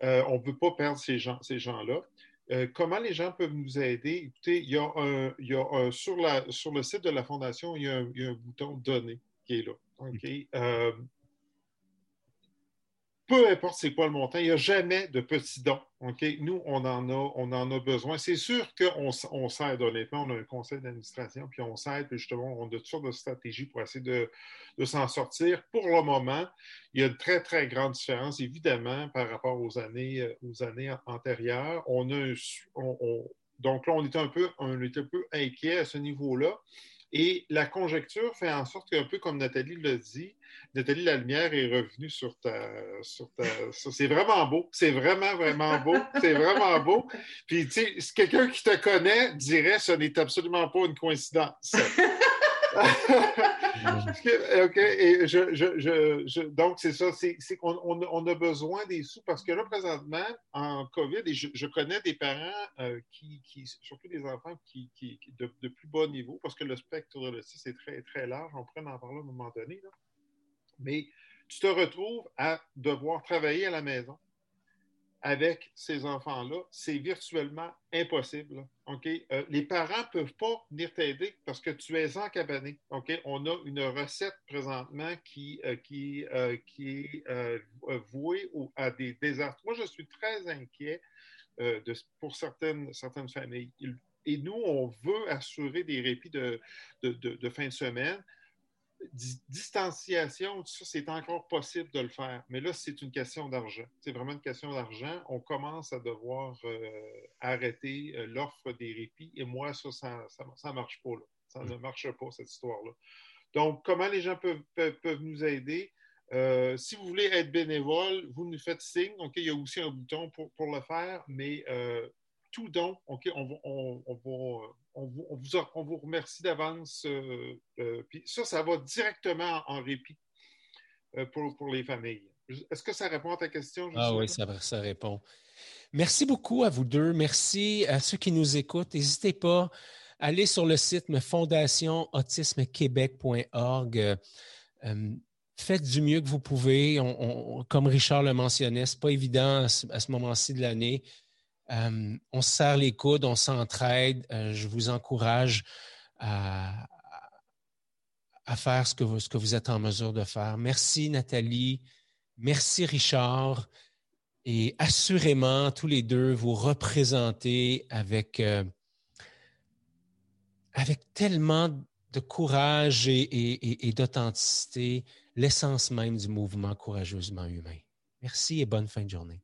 on 0.00 0.38
ne 0.38 0.46
veut 0.46 0.56
pas 0.56 0.70
perdre 0.76 0.98
ces 0.98 1.18
gens-là. 1.18 1.40
Ces 1.42 1.58
gens 1.58 1.82
euh, 2.50 2.66
comment 2.74 2.98
les 2.98 3.14
gens 3.14 3.32
peuvent 3.32 3.54
nous 3.54 3.78
aider? 3.78 4.30
Écoutez, 4.30 4.60
il 4.60 4.70
y 4.70 4.76
a, 4.76 4.90
un, 4.96 5.34
il 5.38 5.46
y 5.46 5.54
a 5.54 5.90
sur, 5.90 6.16
la, 6.16 6.44
sur, 6.50 6.72
le 6.72 6.82
site 6.82 7.04
de 7.04 7.10
la 7.10 7.24
Fondation, 7.24 7.76
il 7.76 7.84
y 7.84 7.88
a 7.88 7.96
un, 7.96 8.06
un 8.06 8.34
bouton 8.34 8.76
Donner 8.76 9.18
qui 9.46 9.60
est 9.60 9.66
là. 9.66 9.72
OK? 9.98 10.28
Euh, 10.54 10.92
peu 13.26 13.48
importe 13.48 13.76
c'est 13.78 13.94
quoi 13.94 14.06
le 14.06 14.12
montant, 14.12 14.38
il 14.38 14.44
n'y 14.44 14.50
a 14.50 14.56
jamais 14.56 15.08
de 15.08 15.20
petits 15.20 15.62
dons. 15.62 15.80
Nous, 16.40 16.62
on 16.66 16.84
en 16.84 17.08
a, 17.08 17.32
on 17.36 17.50
en 17.52 17.70
a 17.70 17.80
besoin. 17.80 18.18
C'est 18.18 18.36
sûr 18.36 18.66
qu'on 18.74 19.10
on 19.30 19.48
s'aide, 19.48 19.80
honnêtement. 19.80 20.24
On 20.24 20.30
a 20.30 20.34
un 20.34 20.44
conseil 20.44 20.80
d'administration, 20.80 21.48
puis 21.50 21.62
on 21.62 21.76
s'aide, 21.76 22.08
puis 22.08 22.18
justement, 22.18 22.60
on 22.60 22.66
a 22.66 22.70
toutes 22.70 22.86
sortes 22.86 23.06
de 23.06 23.12
stratégies 23.12 23.66
pour 23.66 23.80
essayer 23.80 24.04
de, 24.04 24.84
s'en 24.84 25.08
sortir. 25.08 25.62
Pour 25.72 25.86
le 25.86 26.02
moment, 26.02 26.46
il 26.92 27.00
y 27.00 27.04
a 27.04 27.06
une 27.06 27.16
très, 27.16 27.42
très 27.42 27.66
grande 27.66 27.92
différence, 27.92 28.40
évidemment, 28.40 29.08
par 29.08 29.30
rapport 29.30 29.58
aux 29.58 29.78
années, 29.78 30.20
euh, 30.20 30.38
aux 30.42 30.62
années 30.62 30.94
antérieures. 31.06 31.82
On 31.86 32.10
a 32.10 32.34
donc 33.60 33.86
là, 33.86 33.94
on 33.94 34.04
est 34.04 34.16
un 34.16 34.28
peu, 34.28 34.50
on 34.58 34.82
est 34.82 34.98
un 34.98 35.04
peu 35.04 35.24
inquiet 35.32 35.78
à 35.78 35.84
ce 35.84 35.96
niveau-là. 35.96 36.58
Et 37.16 37.46
la 37.48 37.64
conjecture 37.64 38.34
fait 38.36 38.50
en 38.50 38.64
sorte 38.64 38.90
qu'un 38.90 39.04
peu 39.04 39.18
comme 39.18 39.38
Nathalie 39.38 39.80
l'a 39.80 39.96
dit, 39.96 40.34
Nathalie 40.74 41.04
La 41.04 41.16
Lumière 41.16 41.54
est 41.54 41.66
revenue 41.66 42.10
sur 42.10 42.36
ta. 42.40 42.52
Sur 43.02 43.30
ta 43.36 43.44
c'est 43.70 44.08
vraiment 44.08 44.46
beau. 44.46 44.68
C'est 44.72 44.90
vraiment, 44.90 45.36
vraiment 45.36 45.78
beau. 45.78 45.96
C'est 46.20 46.32
vraiment 46.34 46.80
beau. 46.80 47.08
Puis, 47.46 47.68
tu 47.68 48.00
sais, 48.00 48.14
quelqu'un 48.14 48.48
qui 48.48 48.64
te 48.64 48.76
connaît 48.76 49.32
dirait 49.36 49.78
ce 49.78 49.92
n'est 49.92 50.18
absolument 50.18 50.68
pas 50.68 50.80
une 50.86 50.98
coïncidence. 50.98 51.76
OK, 54.64 54.76
et 54.76 55.26
je, 55.26 55.54
je, 55.54 55.78
je, 56.26 56.42
donc 56.42 56.78
c'est 56.78 56.92
ça, 56.92 57.12
c'est 57.12 57.56
qu'on 57.56 57.78
on, 57.82 58.26
a 58.26 58.34
besoin 58.34 58.84
des 58.86 59.02
sous 59.02 59.22
parce 59.22 59.42
que 59.44 59.52
là, 59.52 59.64
présentement, 59.64 60.26
en 60.52 60.86
COVID, 60.86 61.22
et 61.26 61.34
je, 61.34 61.66
connais 61.66 62.00
des 62.02 62.14
parents 62.14 62.66
euh, 62.80 63.00
qui, 63.12 63.40
qui, 63.44 63.66
surtout 63.66 64.08
des 64.08 64.24
enfants 64.24 64.58
qui, 64.66 64.90
qui 64.94 65.18
de, 65.38 65.52
de, 65.62 65.68
plus 65.68 65.88
bas 65.88 66.06
niveau, 66.06 66.40
parce 66.42 66.54
que 66.54 66.64
le 66.64 66.76
spectre 66.76 67.20
de 67.20 67.30
l'autisme 67.30 67.68
est 67.68 67.78
très, 67.78 68.02
très 68.02 68.26
large, 68.26 68.52
on 68.54 68.64
pourrait 68.64 68.92
en 68.92 68.98
parler 68.98 69.18
à 69.18 69.20
un 69.20 69.24
moment 69.24 69.52
donné, 69.54 69.80
là. 69.82 69.90
mais 70.78 71.06
tu 71.48 71.60
te 71.60 71.66
retrouves 71.66 72.28
à 72.36 72.60
devoir 72.76 73.22
travailler 73.22 73.66
à 73.66 73.70
la 73.70 73.82
maison 73.82 74.18
avec 75.24 75.72
ces 75.74 76.04
enfants-là, 76.04 76.58
c'est 76.70 76.98
virtuellement 76.98 77.72
impossible. 77.94 78.68
Euh, 79.06 79.44
les 79.48 79.62
parents 79.62 80.02
ne 80.02 80.20
peuvent 80.20 80.34
pas 80.34 80.66
venir 80.70 80.92
t'aider 80.92 81.34
parce 81.46 81.62
que 81.62 81.70
tu 81.70 81.96
es 81.96 82.18
encabané. 82.18 82.78
OK? 82.90 83.10
On 83.24 83.46
a 83.46 83.56
une 83.64 83.80
recette 83.80 84.34
présentement 84.46 85.14
qui, 85.24 85.62
euh, 85.64 85.76
euh, 86.30 86.58
est 87.88 87.98
vouée 88.12 88.50
à 88.76 88.90
des 88.90 89.14
désastres. 89.14 89.62
Moi, 89.64 89.74
je 89.80 89.86
suis 89.86 90.06
très 90.06 90.46
inquiet 90.46 91.00
pour 92.20 92.36
certaines, 92.36 92.92
familles. 93.32 93.72
Et 94.26 94.36
nous, 94.36 94.52
on 94.52 94.88
veut 94.88 95.30
assurer 95.30 95.84
des 95.84 96.02
répits 96.02 96.28
de 96.28 96.60
fin 97.48 97.64
de 97.64 97.72
semaine 97.72 98.22
distanciation, 99.48 100.64
ça, 100.64 100.84
c'est 100.84 101.08
encore 101.08 101.46
possible 101.48 101.90
de 101.90 102.00
le 102.00 102.08
faire. 102.08 102.42
Mais 102.48 102.60
là, 102.60 102.72
c'est 102.72 103.00
une 103.02 103.10
question 103.10 103.48
d'argent. 103.48 103.84
C'est 104.00 104.12
vraiment 104.12 104.32
une 104.32 104.40
question 104.40 104.72
d'argent. 104.72 105.22
On 105.28 105.40
commence 105.40 105.92
à 105.92 106.00
devoir 106.00 106.58
euh, 106.64 107.00
arrêter 107.40 108.14
euh, 108.16 108.26
l'offre 108.26 108.72
des 108.72 108.92
répits. 108.92 109.32
Et 109.36 109.44
moi, 109.44 109.72
ça, 109.74 109.90
ça 109.92 110.26
ne 110.64 110.72
marche 110.72 111.00
pas. 111.02 111.10
Ça 111.48 111.64
ne 111.64 111.76
marche 111.76 112.10
pas, 112.10 112.30
cette 112.30 112.50
histoire-là. 112.50 112.92
Donc, 113.54 113.84
comment 113.84 114.08
les 114.08 114.20
gens 114.20 114.36
peuvent, 114.36 114.62
peuvent, 114.74 115.22
nous 115.22 115.44
aider? 115.44 115.92
Euh, 116.32 116.76
si 116.76 116.96
vous 116.96 117.06
voulez 117.06 117.26
être 117.26 117.52
bénévole, 117.52 118.28
vous 118.34 118.46
nous 118.46 118.58
faites 118.58 118.80
signe. 118.80 119.14
OK, 119.18 119.34
il 119.36 119.44
y 119.44 119.50
a 119.50 119.54
aussi 119.54 119.80
un 119.80 119.90
bouton 119.90 120.30
pour, 120.30 120.50
pour 120.52 120.74
le 120.74 120.80
faire, 120.80 121.22
mais 121.28 121.64
tout 122.54 122.68
don, 122.68 122.96
OK, 123.08 123.28
on 123.34 123.46
va, 123.46 123.56
on, 123.64 124.04
va 124.06 124.14
on 124.94 125.06
vous, 125.82 125.98
remercie 125.98 126.42
d'avance. 126.42 127.04
Euh, 127.04 127.60
euh, 127.80 128.04
puis 128.08 128.22
ça, 128.26 128.44
ça 128.44 128.62
va 128.62 128.76
directement 128.76 129.64
en 129.66 129.82
répit 129.82 130.16
euh, 131.18 131.26
pour, 131.26 131.68
les 131.72 131.82
familles. 131.82 132.22
Est-ce 132.70 132.84
que 132.84 132.92
ça 132.92 133.08
répond 133.08 133.32
à 133.32 133.36
ta 133.36 133.48
question? 133.48 133.90
Ah 133.96 134.14
oui, 134.14 134.28
ça, 134.28 134.46
ça, 134.60 134.80
répond. 134.80 135.20
Merci 135.92 136.26
beaucoup 136.26 136.62
à 136.62 136.70
vous 136.70 136.84
deux. 136.84 137.12
Merci 137.12 137.86
à 137.88 137.98
ceux 137.98 138.18
qui 138.18 138.30
nous 138.30 138.56
écoutent. 138.56 138.94
N'hésitez 138.94 139.32
pas 139.32 139.68
à 140.20 140.26
aller 140.26 140.46
sur 140.46 140.64
le 140.64 140.76
site 140.76 141.06
fondationautismequebec.org. 141.18 144.16
faites 145.56 145.82
du 145.82 146.02
mieux 146.02 146.20
que 146.20 146.28
vous 146.28 146.38
pouvez. 146.38 147.00
comme 147.68 147.88
Richard 147.88 148.22
le 148.22 148.32
mentionnait, 148.32 148.86
ce 148.86 148.94
n'est 148.94 149.00
pas 149.00 149.10
évident 149.10 149.64
à 149.64 149.68
ce 149.68 150.12
moment-ci 150.12 150.54
de 150.54 150.60
l'année. 150.60 151.02
Euh, 151.70 152.16
on 152.32 152.42
se 152.42 152.50
serre 152.50 152.76
les 152.76 152.94
coudes, 152.94 153.24
on 153.24 153.36
s'entraide. 153.36 154.26
Euh, 154.30 154.52
je 154.52 154.68
vous 154.68 154.88
encourage 154.88 155.64
à, 156.18 156.86
faire 158.56 158.86
ce 158.86 158.94
que, 158.94 159.04
vous, 159.04 159.54
êtes 159.54 159.68
en 159.68 159.78
mesure 159.78 160.12
de 160.12 160.24
faire. 160.24 160.56
Merci 160.58 161.10
Nathalie, 161.10 161.80
merci 162.36 162.86
Richard. 162.86 163.68
Et 164.44 164.74
assurément, 164.78 165.70
tous 165.70 165.86
les 165.86 166.02
deux, 166.02 166.32
vous 166.32 166.52
représentez 166.52 167.86
avec, 167.88 168.40
euh, 168.40 168.62
avec 170.74 171.14
tellement 171.14 171.70
de 172.12 172.20
courage 172.20 173.08
et 173.08 173.92
d'authenticité 173.96 175.04
l'essence 175.34 175.90
même 175.90 176.16
du 176.16 176.28
mouvement 176.28 176.74
courageusement 176.74 177.46
humain. 177.46 177.78
Merci 178.22 178.60
et 178.60 178.66
bonne 178.66 178.88
fin 178.88 179.02
de 179.02 179.10
journée. 179.10 179.43